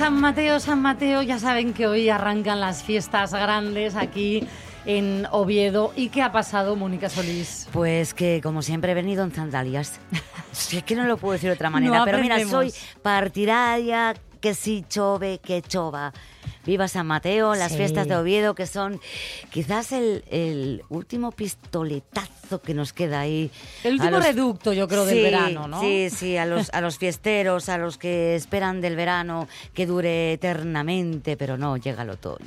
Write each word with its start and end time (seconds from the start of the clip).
San 0.00 0.18
Mateo, 0.18 0.58
San 0.60 0.80
Mateo, 0.80 1.20
ya 1.20 1.38
saben 1.38 1.74
que 1.74 1.86
hoy 1.86 2.08
arrancan 2.08 2.58
las 2.58 2.82
fiestas 2.82 3.34
grandes 3.34 3.96
aquí 3.96 4.48
en 4.86 5.26
Oviedo. 5.30 5.92
¿Y 5.94 6.08
qué 6.08 6.22
ha 6.22 6.32
pasado, 6.32 6.74
Mónica 6.74 7.10
Solís? 7.10 7.68
Pues 7.70 8.14
que, 8.14 8.40
como 8.42 8.62
siempre, 8.62 8.92
he 8.92 8.94
venido 8.94 9.22
en 9.24 9.34
sandalias. 9.34 10.00
Si 10.52 10.78
es 10.78 10.84
que 10.84 10.96
no 10.96 11.04
lo 11.04 11.18
puedo 11.18 11.34
decir 11.34 11.50
de 11.50 11.54
otra 11.54 11.68
manera. 11.68 11.98
No 11.98 12.04
pero 12.06 12.18
mira, 12.18 12.42
soy 12.46 12.72
partidaria 13.02 14.16
que 14.40 14.54
si 14.54 14.84
chove, 14.88 15.38
que 15.38 15.60
chova. 15.60 16.14
Viva 16.70 16.86
San 16.86 17.06
Mateo, 17.08 17.56
las 17.56 17.72
Sí. 17.72 17.78
fiestas 17.78 18.06
de 18.06 18.14
Oviedo, 18.14 18.54
que 18.54 18.66
son 18.68 19.00
quizás 19.50 19.90
el, 19.90 20.22
el 20.30 20.82
último 20.88 21.32
pistoletazo 21.32 22.62
que 22.62 22.74
nos 22.74 22.92
queda 22.92 23.18
ahí. 23.20 23.50
El 23.82 23.94
último 23.94 24.12
los- 24.12 24.24
reducto, 24.24 24.72
yo 24.72 24.86
creo, 24.86 25.04
del 25.04 25.20
verano, 25.20 25.66
¿no? 25.66 25.80
Sí, 25.80 26.10
sí, 26.10 26.36
a 26.36 26.46
los, 26.46 26.70
a 26.72 26.80
los 26.80 26.96
fiesteros, 26.98 27.68
a 27.68 27.76
los 27.76 27.98
que 27.98 28.36
esperan 28.36 28.80
del 28.80 28.94
verano 28.94 29.48
que 29.74 29.84
dure 29.86 30.32
eternamente, 30.34 31.36
pero 31.36 31.56
no, 31.58 31.76
llega 31.76 32.04
el 32.04 32.10
otoño. 32.10 32.38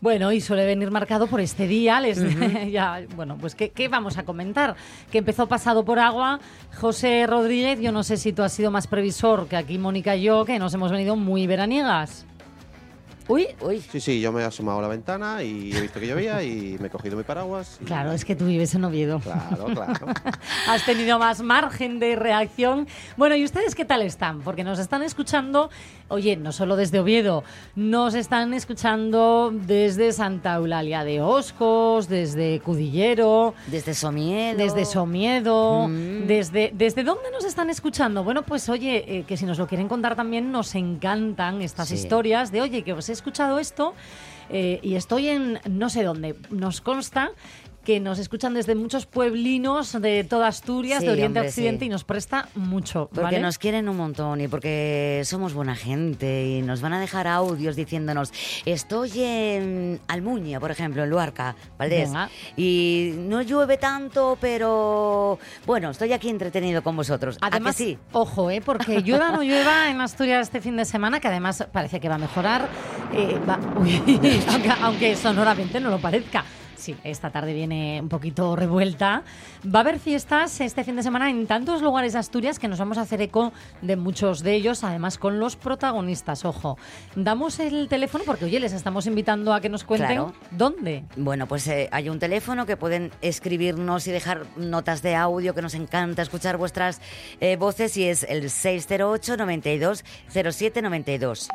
Bueno, 0.00 0.32
y 0.32 0.40
suele 0.40 0.64
venir 0.66 0.90
marcado 0.90 1.26
por 1.26 1.40
este 1.40 1.66
día. 1.68 2.00
Les, 2.00 2.18
ya, 2.72 3.02
bueno, 3.14 3.36
pues 3.38 3.54
¿qué, 3.54 3.68
qué 3.70 3.86
vamos 3.86 4.16
a 4.18 4.24
comentar? 4.24 4.74
Que 5.12 5.18
empezó 5.18 5.46
pasado 5.46 5.84
por 5.84 5.98
agua. 6.00 6.40
José 6.80 7.24
Rodríguez, 7.28 7.78
yo 7.80 7.92
no 7.92 8.02
sé 8.02 8.16
si 8.16 8.32
tú 8.32 8.42
has 8.42 8.52
sido 8.52 8.70
más 8.70 8.86
previsor 8.86 9.46
que 9.46 9.56
aquí 9.56 9.78
Mónica 9.78 10.16
y 10.16 10.22
yo, 10.22 10.44
que 10.44 10.58
nos 10.58 10.72
hemos 10.74 10.90
venido 10.90 11.14
muy 11.16 11.46
veraniegas. 11.46 12.24
Uy, 13.30 13.46
Uy, 13.60 13.80
Sí, 13.80 14.00
sí, 14.00 14.20
yo 14.20 14.32
me 14.32 14.42
he 14.42 14.44
asomado 14.44 14.78
a 14.78 14.82
la 14.82 14.88
ventana 14.88 15.42
y 15.42 15.72
he 15.74 15.80
visto 15.80 16.00
que 16.00 16.06
llovía 16.06 16.42
y 16.42 16.76
me 16.80 16.88
he 16.88 16.90
cogido 16.90 17.16
mi 17.16 17.22
paraguas. 17.22 17.78
y- 17.80 17.84
claro, 17.84 18.12
es 18.12 18.24
que 18.24 18.34
tú 18.36 18.46
vives 18.46 18.74
en 18.74 18.84
Oviedo. 18.84 19.20
Claro, 19.20 19.66
claro. 19.66 20.06
Has 20.68 20.84
tenido 20.84 21.18
más 21.18 21.40
margen 21.42 21.98
de 22.00 22.16
reacción. 22.16 22.88
Bueno, 23.16 23.36
¿y 23.36 23.44
ustedes 23.44 23.74
qué 23.74 23.84
tal 23.84 24.02
están? 24.02 24.40
Porque 24.40 24.64
nos 24.64 24.78
están 24.78 25.02
escuchando, 25.02 25.70
oye, 26.08 26.36
no 26.36 26.52
solo 26.52 26.76
desde 26.76 26.98
Oviedo, 27.00 27.44
nos 27.76 28.14
están 28.14 28.52
escuchando 28.54 29.52
desde 29.54 30.12
Santa 30.12 30.54
Eulalia 30.56 31.04
de 31.04 31.20
Oscos, 31.20 32.08
desde 32.08 32.60
Cudillero, 32.60 33.54
desde 33.68 33.94
Somiedo. 33.94 34.58
desde 34.58 34.84
Somiedo, 34.84 35.86
Mm. 35.88 36.26
desde, 36.26 36.72
¿desde 36.74 37.04
dónde 37.04 37.30
nos 37.32 37.44
están 37.44 37.70
escuchando? 37.70 38.24
Bueno, 38.24 38.42
pues 38.42 38.68
oye, 38.68 39.04
eh, 39.06 39.24
que 39.26 39.36
si 39.36 39.44
nos 39.46 39.58
lo 39.58 39.66
quieren 39.66 39.86
contar 39.88 40.16
también 40.16 40.50
nos 40.50 40.74
encantan 40.74 41.62
estas 41.62 41.88
Sí. 41.88 41.94
historias 41.94 42.50
de, 42.52 42.60
oye, 42.62 42.82
que 42.82 42.92
os 42.92 43.08
he 43.08 43.12
escuchado 43.20 43.58
esto 43.58 43.94
eh, 44.48 44.80
y 44.82 44.94
estoy 44.94 45.28
en 45.28 45.60
no 45.68 45.90
sé 45.90 46.02
dónde. 46.02 46.34
Nos 46.50 46.80
consta 46.80 47.30
que 47.84 47.98
nos 47.98 48.18
escuchan 48.18 48.52
desde 48.54 48.74
muchos 48.74 49.06
pueblinos 49.06 49.92
de 50.00 50.22
toda 50.24 50.48
Asturias, 50.48 51.00
Sí, 51.00 51.06
de 51.06 51.12
Oriente 51.12 51.38
a 51.38 51.42
Occidente 51.42 51.80
sí. 51.80 51.86
y 51.86 51.88
nos 51.88 52.04
presta 52.04 52.48
mucho. 52.54 53.06
Porque 53.08 53.22
¿vale? 53.22 53.40
nos 53.40 53.58
quieren 53.58 53.88
un 53.88 53.96
montón 53.96 54.40
y 54.40 54.48
porque 54.48 55.22
somos 55.24 55.54
buena 55.54 55.74
gente 55.74 56.46
y 56.46 56.62
nos 56.62 56.80
van 56.82 56.92
a 56.92 57.00
dejar 57.00 57.26
audios 57.26 57.76
diciéndonos 57.76 58.32
estoy 58.66 59.12
en 59.22 60.00
Almuña, 60.08 60.60
por 60.60 60.70
ejemplo, 60.70 61.02
en 61.04 61.10
Luarca, 61.10 61.56
Valdés, 61.78 62.08
Venga. 62.10 62.28
y 62.56 63.14
no 63.16 63.40
llueve 63.42 63.78
tanto, 63.78 64.36
pero 64.40 65.38
bueno, 65.66 65.90
estoy 65.90 66.12
aquí 66.12 66.28
entretenido 66.28 66.82
con 66.82 66.96
vosotros. 66.96 67.36
¿A 67.40 67.48
que 67.50 67.56
Además, 67.56 67.76
sí? 67.76 67.96
ojo, 68.12 68.50
¿eh? 68.50 68.60
porque 68.64 69.00
llueva 69.02 69.30
o 69.30 69.36
no 69.36 69.42
llueva 69.42 69.88
en 69.90 70.00
Asturias 70.00 70.42
este 70.42 70.60
fin 70.60 70.76
de 70.76 70.84
semana, 70.84 71.18
que 71.20 71.28
además 71.28 71.66
parece 71.72 71.98
que 72.00 72.08
va 72.08 72.16
a 72.16 72.18
mejorar, 72.18 72.68
eh, 73.14 73.38
va- 73.48 73.58
uy, 73.80 74.00
aunque, 74.48 74.70
aunque 74.82 75.16
sonoramente 75.16 75.80
no 75.80 75.90
lo 75.90 75.98
parezca. 75.98 76.44
Sí, 76.80 76.96
esta 77.04 77.28
tarde 77.30 77.52
viene 77.52 78.00
un 78.00 78.08
poquito 78.08 78.56
revuelta. 78.56 79.22
Va 79.66 79.80
a 79.80 79.82
haber 79.82 79.98
fiestas 79.98 80.60
este 80.62 80.82
fin 80.82 80.96
de 80.96 81.02
semana 81.02 81.28
en 81.28 81.46
tantos 81.46 81.82
lugares 81.82 82.14
de 82.14 82.18
Asturias 82.20 82.58
que 82.58 82.68
nos 82.68 82.78
vamos 82.78 82.96
a 82.96 83.02
hacer 83.02 83.20
eco 83.20 83.52
de 83.82 83.96
muchos 83.96 84.42
de 84.42 84.54
ellos, 84.54 84.82
además 84.82 85.18
con 85.18 85.38
los 85.38 85.56
protagonistas. 85.56 86.46
Ojo, 86.46 86.78
damos 87.14 87.60
el 87.60 87.88
teléfono 87.88 88.24
porque, 88.24 88.46
oye, 88.46 88.60
les 88.60 88.72
estamos 88.72 89.06
invitando 89.06 89.52
a 89.52 89.60
que 89.60 89.68
nos 89.68 89.84
cuenten 89.84 90.08
Claro. 90.08 90.32
dónde. 90.52 91.04
Bueno, 91.16 91.46
pues 91.46 91.66
eh, 91.68 91.90
hay 91.92 92.08
un 92.08 92.18
teléfono 92.18 92.64
que 92.64 92.78
pueden 92.78 93.10
escribirnos 93.20 94.06
y 94.06 94.10
dejar 94.12 94.46
notas 94.56 95.02
de 95.02 95.14
audio, 95.16 95.54
que 95.54 95.60
nos 95.60 95.74
encanta 95.74 96.22
escuchar 96.22 96.56
vuestras 96.56 97.02
eh, 97.40 97.56
voces 97.56 97.94
y 97.98 98.04
es 98.04 98.22
el 98.22 98.48
608 98.48 99.36
92 99.36 100.02
07 100.30 100.80
92. 100.80 101.48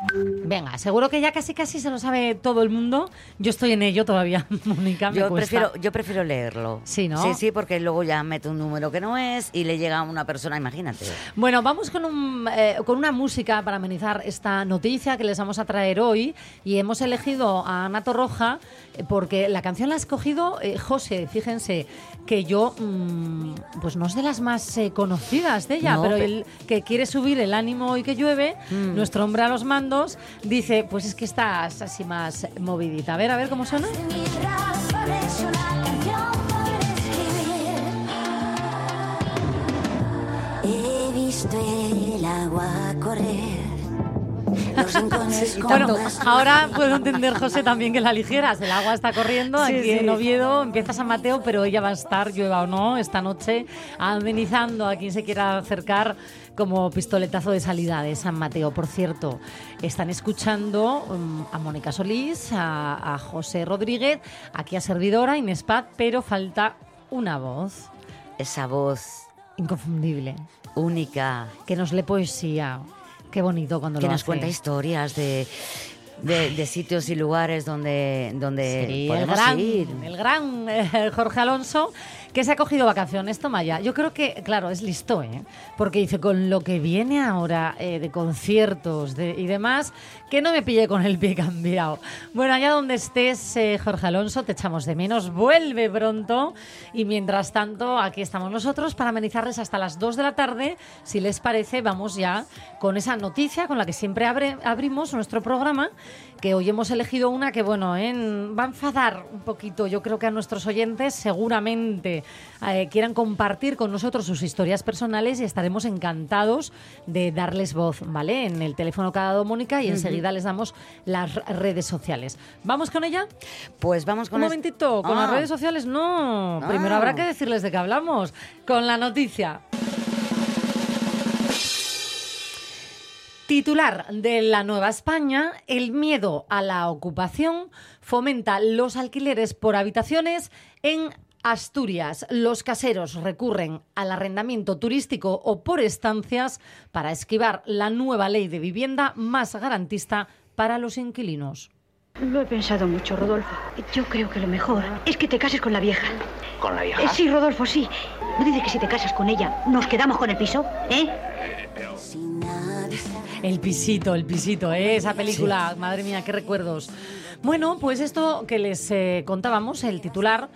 Venga, 0.44 0.78
seguro 0.78 1.08
que 1.08 1.20
ya 1.20 1.32
casi 1.32 1.52
casi 1.52 1.80
se 1.80 1.90
lo 1.90 1.98
sabe 1.98 2.36
todo 2.36 2.62
el 2.62 2.70
mundo. 2.70 3.10
Yo 3.40 3.50
estoy 3.50 3.72
en 3.72 3.82
ello 3.82 4.04
todavía, 4.04 4.46
Mónica. 4.64 5.10
Me 5.16 5.22
Yo 5.22 5.28
cuesta. 5.28 5.48
prefiero, 5.50 5.76
yo 5.82 5.92
prefiero 5.92 6.24
leerlo. 6.24 6.80
Sí, 6.84 7.08
¿no? 7.08 7.22
Sí, 7.22 7.34
sí, 7.34 7.52
porque 7.52 7.80
luego 7.80 8.02
ya 8.02 8.22
meto 8.22 8.50
un 8.50 8.58
número 8.58 8.90
que 8.90 9.00
no 9.00 9.16
es 9.16 9.50
y 9.52 9.64
le 9.64 9.78
llega 9.78 9.98
a 9.98 10.02
una 10.02 10.24
persona, 10.24 10.56
imagínate. 10.56 11.04
Bueno, 11.34 11.62
vamos 11.62 11.90
con, 11.90 12.04
un, 12.04 12.48
eh, 12.52 12.76
con 12.84 12.98
una 12.98 13.12
música 13.12 13.62
para 13.62 13.76
amenizar 13.76 14.22
esta 14.24 14.64
noticia 14.64 15.16
que 15.16 15.24
les 15.24 15.38
vamos 15.38 15.58
a 15.58 15.64
traer 15.64 16.00
hoy. 16.00 16.34
Y 16.64 16.78
hemos 16.78 17.00
elegido 17.00 17.64
a 17.66 17.86
Ana 17.86 18.02
Torroja 18.04 18.58
eh, 18.94 19.04
porque 19.08 19.48
la 19.48 19.62
canción 19.62 19.88
la 19.88 19.94
ha 19.94 19.98
escogido 19.98 20.58
eh, 20.60 20.78
José. 20.78 21.26
Fíjense 21.30 21.86
que 22.26 22.44
yo, 22.44 22.74
mm, 22.78 23.54
pues 23.80 23.96
no 23.96 24.06
es 24.06 24.14
de 24.16 24.22
las 24.22 24.40
más 24.40 24.76
eh, 24.78 24.90
conocidas 24.92 25.68
de 25.68 25.76
ella, 25.76 25.94
No, 25.94 26.02
pero 26.02 26.16
pe- 26.16 26.24
el 26.24 26.46
que 26.66 26.82
quiere 26.82 27.06
subir 27.06 27.38
el 27.38 27.54
ánimo 27.54 27.96
y 27.96 28.02
que 28.02 28.16
llueve, 28.16 28.56
Mm. 28.70 28.94
nuestro 28.96 29.24
hombre 29.24 29.42
a 29.42 29.48
los 29.48 29.62
mandos, 29.64 30.18
dice: 30.42 30.84
Pues 30.90 31.04
es 31.04 31.14
que 31.14 31.24
estás 31.24 31.82
así 31.82 32.02
más 32.04 32.46
movidita. 32.58 33.14
A 33.14 33.16
ver, 33.16 33.30
a 33.30 33.36
ver 33.36 33.48
cómo 33.48 33.64
suena. 33.64 33.86
Bueno, 45.62 45.96
ahora 46.26 46.68
puedo 46.74 46.96
entender, 46.96 47.38
José, 47.38 47.62
también 47.62 47.92
que 47.92 48.00
la 48.00 48.12
ligeras. 48.12 48.60
El 48.60 48.70
agua 48.70 48.94
está 48.94 49.12
corriendo 49.12 49.64
Sí, 49.66 49.74
aquí 49.74 49.82
sí. 49.82 49.90
en 49.90 50.08
Oviedo, 50.08 50.62
empieza 50.62 50.92
San 50.92 51.06
Mateo, 51.06 51.42
pero 51.42 51.64
ella 51.64 51.80
va 51.80 51.88
a 51.88 51.92
estar, 51.92 52.32
llueva 52.32 52.62
o 52.62 52.66
no, 52.66 52.96
esta 52.96 53.22
noche 53.22 53.66
amenizando 53.98 54.86
a 54.86 54.96
quien 54.96 55.12
se 55.12 55.24
quiera 55.24 55.58
acercar 55.58 56.16
como 56.56 56.90
pistoletazo 56.90 57.50
de 57.50 57.60
salida 57.60 58.02
de 58.02 58.16
San 58.16 58.34
Mateo. 58.36 58.72
Por 58.72 58.86
cierto, 58.86 59.38
están 59.82 60.10
escuchando 60.10 61.04
um, 61.08 61.44
a 61.52 61.58
Mónica 61.58 61.92
Solís, 61.92 62.50
a, 62.52 63.14
a 63.14 63.18
José 63.18 63.64
Rodríguez, 63.64 64.20
aquí 64.52 64.74
a 64.76 64.80
servidora, 64.80 65.36
Inés 65.36 65.62
Paz, 65.62 65.84
pero 65.96 66.22
falta 66.22 66.76
una 67.10 67.38
voz 67.38 67.90
Esa 68.38 68.66
voz 68.66 69.00
inconfundible, 69.58 70.34
única 70.74 71.48
que 71.66 71.76
nos 71.76 71.92
lee 71.92 72.02
poesía. 72.02 72.80
Qué 73.30 73.42
bonito 73.42 73.80
cuando 73.80 73.98
que 74.00 74.06
lo 74.06 74.12
nos 74.12 74.22
hace. 74.22 74.26
cuenta 74.26 74.46
historias 74.46 75.14
de, 75.14 75.46
de, 76.22 76.50
de 76.50 76.66
sitios 76.66 77.08
y 77.08 77.14
lugares 77.14 77.64
donde, 77.64 78.32
donde 78.36 78.84
Sí, 78.88 79.02
el 79.02 79.08
podemos 79.08 79.36
gran, 79.36 79.60
ir. 79.60 79.88
el 80.04 80.16
gran 80.16 80.68
eh, 80.68 81.10
Jorge 81.14 81.40
Alonso, 81.40 81.92
que 82.36 82.44
se 82.44 82.52
ha 82.52 82.56
cogido 82.56 82.84
vacaciones, 82.84 83.38
toma 83.38 83.62
ya. 83.62 83.80
Yo 83.80 83.94
creo 83.94 84.12
que, 84.12 84.42
claro, 84.44 84.68
es 84.68 84.82
listo, 84.82 85.22
¿eh? 85.22 85.42
Porque 85.78 86.00
dice, 86.00 86.20
con 86.20 86.50
lo 86.50 86.60
que 86.60 86.80
viene 86.80 87.24
ahora 87.24 87.74
eh, 87.78 87.98
de 87.98 88.10
conciertos 88.10 89.16
y 89.18 89.46
demás, 89.46 89.94
que 90.28 90.42
no 90.42 90.52
me 90.52 90.60
pille 90.60 90.86
con 90.86 91.06
el 91.06 91.18
pie 91.18 91.34
cambiado. 91.34 91.98
Bueno, 92.34 92.52
allá 92.52 92.72
donde 92.72 92.92
estés, 92.92 93.56
eh, 93.56 93.80
Jorge 93.82 94.08
Alonso, 94.08 94.42
te 94.42 94.52
echamos 94.52 94.84
de 94.84 94.94
menos, 94.94 95.32
vuelve 95.32 95.88
pronto. 95.88 96.52
Y 96.92 97.06
mientras 97.06 97.52
tanto, 97.52 97.98
aquí 97.98 98.20
estamos 98.20 98.50
nosotros 98.50 98.94
para 98.94 99.08
amenizarles 99.08 99.58
hasta 99.58 99.78
las 99.78 99.98
2 99.98 100.16
de 100.16 100.22
la 100.22 100.34
tarde. 100.34 100.76
Si 101.04 101.20
les 101.20 101.40
parece, 101.40 101.80
vamos 101.80 102.16
ya 102.16 102.44
con 102.80 102.98
esa 102.98 103.16
noticia 103.16 103.66
con 103.66 103.78
la 103.78 103.86
que 103.86 103.94
siempre 103.94 104.26
abrimos 104.62 105.14
nuestro 105.14 105.40
programa, 105.40 105.88
que 106.40 106.54
hoy 106.54 106.68
hemos 106.68 106.90
elegido 106.90 107.30
una 107.30 107.50
que, 107.52 107.62
bueno, 107.62 107.96
¿eh? 107.96 108.12
va 108.58 108.64
a 108.64 108.66
enfadar 108.66 109.26
un 109.32 109.40
poquito, 109.40 109.86
yo 109.86 110.02
creo 110.02 110.18
que 110.18 110.26
a 110.26 110.30
nuestros 110.30 110.66
oyentes 110.66 111.14
seguramente 111.14 112.24
eh, 112.66 112.88
quieran 112.90 113.14
compartir 113.14 113.76
con 113.76 113.90
nosotros 113.90 114.26
sus 114.26 114.42
historias 114.42 114.82
personales 114.82 115.40
y 115.40 115.44
estaremos 115.44 115.84
encantados 115.84 116.72
de 117.06 117.32
darles 117.32 117.74
voz, 117.74 118.00
¿vale? 118.04 118.46
En 118.46 118.62
el 118.62 118.74
teléfono 118.74 119.12
que 119.12 119.18
ha 119.18 119.24
dado 119.24 119.44
Mónica 119.44 119.82
y 119.82 119.88
enseguida 119.88 120.32
les 120.32 120.44
damos 120.44 120.74
las 121.04 121.34
redes 121.46 121.86
sociales. 121.86 122.38
¿Vamos 122.64 122.90
con 122.90 123.04
ella? 123.04 123.26
Pues 123.78 124.04
vamos 124.04 124.28
con 124.28 124.36
Un 124.40 124.44
momentito, 124.44 125.02
con 125.02 125.16
Ah. 125.16 125.22
las 125.22 125.30
redes 125.30 125.48
sociales 125.48 125.86
no. 125.86 126.60
Primero 126.68 126.94
Ah. 126.94 126.98
habrá 126.98 127.14
que 127.14 127.22
decirles 127.22 127.62
de 127.62 127.70
qué 127.70 127.76
hablamos. 127.76 128.34
Con 128.66 128.86
la 128.86 128.96
noticia. 128.98 129.60
Titular 133.46 134.06
de 134.10 134.42
la 134.42 134.64
Nueva 134.64 134.88
España, 134.88 135.52
el 135.68 135.92
miedo 135.92 136.46
a 136.48 136.62
la 136.62 136.90
ocupación 136.90 137.70
fomenta 138.00 138.58
los 138.58 138.96
alquileres 138.96 139.54
por 139.54 139.76
habitaciones 139.76 140.50
en 140.82 141.10
Asturias. 141.44 142.26
Los 142.28 142.64
caseros 142.64 143.14
recurren 143.14 143.82
al 143.94 144.10
arrendamiento 144.10 144.78
turístico 144.78 145.40
o 145.44 145.62
por 145.62 145.78
estancias 145.78 146.60
para 146.90 147.12
esquivar 147.12 147.62
la 147.66 147.88
nueva 147.88 148.28
ley 148.28 148.48
de 148.48 148.58
vivienda 148.58 149.12
más 149.14 149.54
garantista 149.54 150.26
para 150.56 150.78
los 150.78 150.98
inquilinos. 150.98 151.70
Lo 152.20 152.40
he 152.40 152.46
pensado 152.46 152.88
mucho, 152.88 153.14
Rodolfo. 153.14 153.54
Yo 153.92 154.06
creo 154.06 154.28
que 154.28 154.40
lo 154.40 154.48
mejor 154.48 154.82
es 155.04 155.16
que 155.16 155.28
te 155.28 155.38
cases 155.38 155.60
con 155.60 155.72
la 155.72 155.78
vieja. 155.78 156.08
¿Con 156.58 156.74
la 156.74 156.82
vieja? 156.82 157.00
Eh, 157.00 157.08
sí, 157.12 157.30
Rodolfo, 157.30 157.64
sí. 157.64 157.88
¿No 158.40 158.44
dice 158.44 158.60
que 158.60 158.70
si 158.70 158.80
te 158.80 158.88
casas 158.88 159.12
con 159.12 159.28
ella 159.28 159.62
nos 159.68 159.86
quedamos 159.86 160.18
con 160.18 160.30
el 160.30 160.36
piso? 160.36 160.64
¿Eh? 160.90 161.08
El 163.42 163.60
pisito, 163.60 164.14
el 164.14 164.24
pisito, 164.24 164.72
¿eh? 164.72 164.96
esa 164.96 165.14
película, 165.14 165.74
madre 165.78 166.02
mía, 166.02 166.22
qué 166.24 166.32
recuerdos. 166.32 166.88
Bueno, 167.42 167.78
pues 167.78 168.00
esto 168.00 168.44
que 168.46 168.58
les 168.58 168.90
eh, 168.90 169.22
contábamos, 169.26 169.84
el 169.84 170.00
titular, 170.00 170.48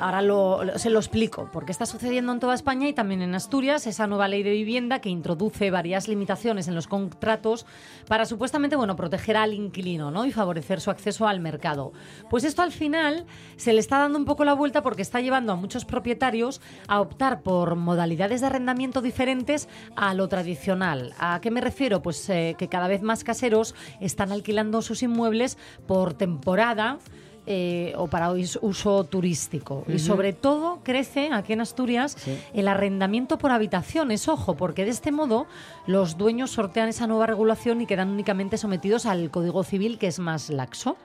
ahora 0.00 0.78
se 0.78 0.90
lo 0.90 0.98
explico, 0.98 1.48
porque 1.52 1.72
está 1.72 1.86
sucediendo 1.86 2.32
en 2.32 2.40
toda 2.40 2.54
España 2.54 2.88
y 2.88 2.92
también 2.92 3.22
en 3.22 3.34
Asturias 3.34 3.86
esa 3.86 4.06
nueva 4.06 4.28
ley 4.28 4.42
de 4.42 4.50
vivienda 4.50 5.00
que 5.00 5.08
introduce 5.08 5.70
varias 5.70 6.08
limitaciones 6.08 6.68
en 6.68 6.74
los 6.74 6.86
contratos 6.86 7.66
para 8.08 8.26
supuestamente, 8.26 8.76
bueno, 8.76 8.96
proteger 8.96 9.36
al 9.36 9.54
inquilino, 9.54 10.10
¿no? 10.10 10.26
Y 10.26 10.32
favorecer 10.32 10.80
su 10.80 10.90
acceso 10.90 11.26
al 11.26 11.40
mercado. 11.40 11.92
Pues 12.30 12.44
esto 12.44 12.62
al 12.62 12.72
final 12.72 13.26
se 13.56 13.72
le 13.72 13.80
está 13.80 13.98
dando 13.98 14.18
un 14.18 14.24
poco 14.24 14.44
la 14.44 14.54
vuelta 14.54 14.82
porque 14.82 15.02
está 15.02 15.20
llevando 15.20 15.52
a 15.52 15.56
muchos 15.56 15.84
propietarios 15.84 16.60
a 16.88 17.00
optar 17.00 17.42
por 17.42 17.76
modalidades 17.76 18.40
de 18.40 18.48
arrendamiento 18.48 19.02
diferentes 19.02 19.68
a 19.94 20.14
lo 20.14 20.28
tradicional. 20.28 21.14
¿A 21.18 21.40
qué 21.40 21.50
me 21.50 21.60
refiero? 21.60 22.02
Pues 22.02 22.28
eh, 22.28 22.56
que 22.58 22.68
cada 22.68 22.88
vez 22.88 23.02
más 23.02 23.24
caseros 23.24 23.74
están 24.00 24.32
alquilando 24.32 24.82
sus 24.82 25.02
inmuebles 25.02 25.58
por 25.86 26.14
temporada. 26.14 26.98
Eh, 27.46 27.92
o 27.96 28.08
para 28.08 28.30
us- 28.32 28.58
uso 28.60 29.04
turístico. 29.04 29.84
Y 29.88 29.98
sobre 29.98 30.32
todo 30.32 30.80
crece 30.82 31.30
aquí 31.32 31.52
en 31.52 31.60
Asturias 31.60 32.16
el 32.52 32.66
arrendamiento 32.68 33.38
por 33.38 33.52
habitaciones, 33.52 34.26
ojo, 34.28 34.56
porque 34.56 34.84
de 34.84 34.90
este 34.90 35.12
modo 35.12 35.46
los 35.86 36.16
dueños 36.18 36.50
sortean 36.50 36.88
esa 36.88 37.06
nueva 37.06 37.26
regulación 37.26 37.80
y 37.80 37.86
quedan 37.86 38.10
únicamente 38.10 38.58
sometidos 38.58 39.06
al 39.06 39.30
Código 39.30 39.62
Civil, 39.64 39.98
que 39.98 40.08
es 40.08 40.18
más 40.18 40.50
laxo. 40.50 40.96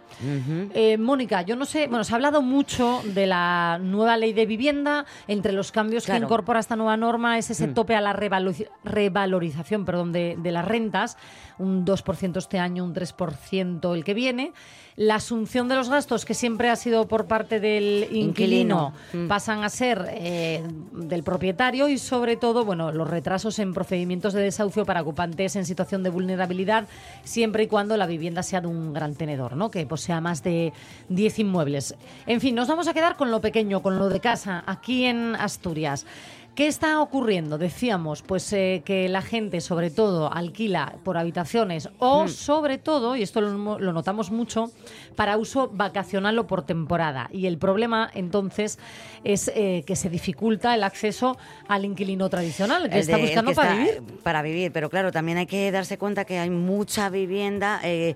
Eh, 0.74 0.98
Mónica, 0.98 1.42
yo 1.44 1.56
no 1.56 1.66
sé, 1.66 1.88
bueno, 1.88 2.04
se 2.04 2.14
ha 2.14 2.16
hablado 2.16 2.42
mucho 2.42 3.02
de 3.14 3.28
la 3.28 3.80
nueva 3.82 4.18
ley 4.18 4.34
de 4.34 4.46
vivienda, 4.46 5.06
entre 5.28 5.52
los 5.54 5.72
cambios 5.72 6.06
que 6.06 6.12
incorpora 6.26 6.60
esta 6.60 6.76
nueva 6.76 6.98
norma 6.98 7.38
es 7.38 7.50
ese 7.52 7.68
tope 7.74 7.96
a 7.96 8.02
la 8.02 8.14
revalorización 8.84 9.86
perdón, 9.86 10.12
de, 10.12 10.36
de 10.38 10.52
las 10.52 10.66
rentas, 10.66 11.18
un 11.58 11.86
2% 11.86 12.38
este 12.38 12.60
año, 12.60 12.84
un 12.84 12.94
3% 12.94 13.94
el 13.96 14.04
que 14.04 14.14
viene. 14.14 14.54
La 14.98 15.16
asunción 15.16 15.68
de 15.70 15.76
los 15.76 15.90
gastos, 15.90 16.26
que 16.26 16.31
siempre 16.34 16.70
ha 16.70 16.76
sido 16.76 17.08
por 17.08 17.26
parte 17.26 17.60
del 17.60 18.08
inquilino, 18.12 18.30
Inquilino. 18.30 18.94
Mm. 19.14 19.28
pasan 19.28 19.64
a 19.64 19.70
ser 19.70 20.08
eh, 20.12 20.64
del 20.94 21.24
propietario 21.24 21.88
y 21.90 21.98
sobre 21.98 22.36
todo, 22.36 22.66
bueno, 22.66 22.92
los 22.92 23.10
retrasos 23.10 23.60
en 23.60 23.74
procedimientos 23.74 24.34
de 24.34 24.42
desahucio 24.42 24.86
para 24.86 25.02
ocupantes 25.02 25.56
en 25.56 25.66
situación 25.66 26.04
de 26.04 26.10
vulnerabilidad, 26.10 26.88
siempre 27.24 27.64
y 27.64 27.68
cuando 27.68 27.98
la 27.98 28.08
vivienda 28.08 28.44
sea 28.44 28.62
de 28.62 28.68
un 28.68 28.94
gran 28.94 29.16
tenedor, 29.16 29.56
¿no? 29.56 29.72
Que 29.72 29.86
posea 29.86 30.22
más 30.22 30.44
de 30.44 30.74
10 31.10 31.40
inmuebles. 31.40 31.96
En 32.26 32.42
fin, 32.42 32.56
nos 32.56 32.68
vamos 32.68 32.88
a 32.88 32.94
quedar 32.94 33.16
con 33.18 33.32
lo 33.32 33.42
pequeño, 33.42 33.82
con 33.82 33.98
lo 33.98 34.10
de 34.10 34.20
casa, 34.20 34.64
aquí 34.66 35.06
en 35.06 35.36
Asturias. 35.36 36.06
¿Qué 36.56 36.68
está 36.68 37.00
ocurriendo? 37.02 37.58
Decíamos, 37.58 38.22
pues 38.24 38.52
eh, 38.52 38.82
que 38.84 39.08
la 39.08 39.22
gente 39.22 39.62
sobre 39.62 39.90
todo 39.90 40.32
alquila 40.32 40.96
por 41.04 41.18
habitaciones 41.18 41.88
o 41.98 42.28
sobre 42.28 42.78
todo, 42.78 43.16
y 43.16 43.22
esto 43.24 43.40
lo, 43.40 43.80
lo 43.80 43.94
notamos 43.94 44.32
mucho, 44.32 44.70
para 45.16 45.38
uso 45.38 45.70
vacacional 45.74 46.38
o 46.40 46.48
por 46.48 46.64
temporada. 46.66 47.30
Y 47.32 47.46
el 47.48 47.58
problema 47.58 48.12
entonces 48.14 48.80
es 49.24 49.50
eh, 49.56 49.84
que 49.88 49.96
se 49.96 50.10
dificulta 50.10 50.76
el 50.76 50.84
acceso 50.84 51.38
al 51.70 51.86
inquilino 51.86 52.30
tradicional, 52.30 52.90
que 52.90 52.96
El 52.96 53.02
está 53.02 53.16
de- 53.16 53.22
buscando 53.24 53.52
que 53.52 53.56
para 53.56 53.72
está, 53.72 53.84
vivir. 53.84 53.98
eh, 54.12 54.18
Para 54.22 54.42
vivir, 54.42 54.72
pero 54.74 54.90
claro, 54.90 55.12
también 55.14 55.38
hay 55.38 55.46
que 55.48 55.72
darse 55.72 55.98
cuenta 55.98 56.26
que 56.26 56.38
hay 56.38 56.50
mucha 56.50 57.10
vivienda 57.10 57.80
eh, 57.84 58.16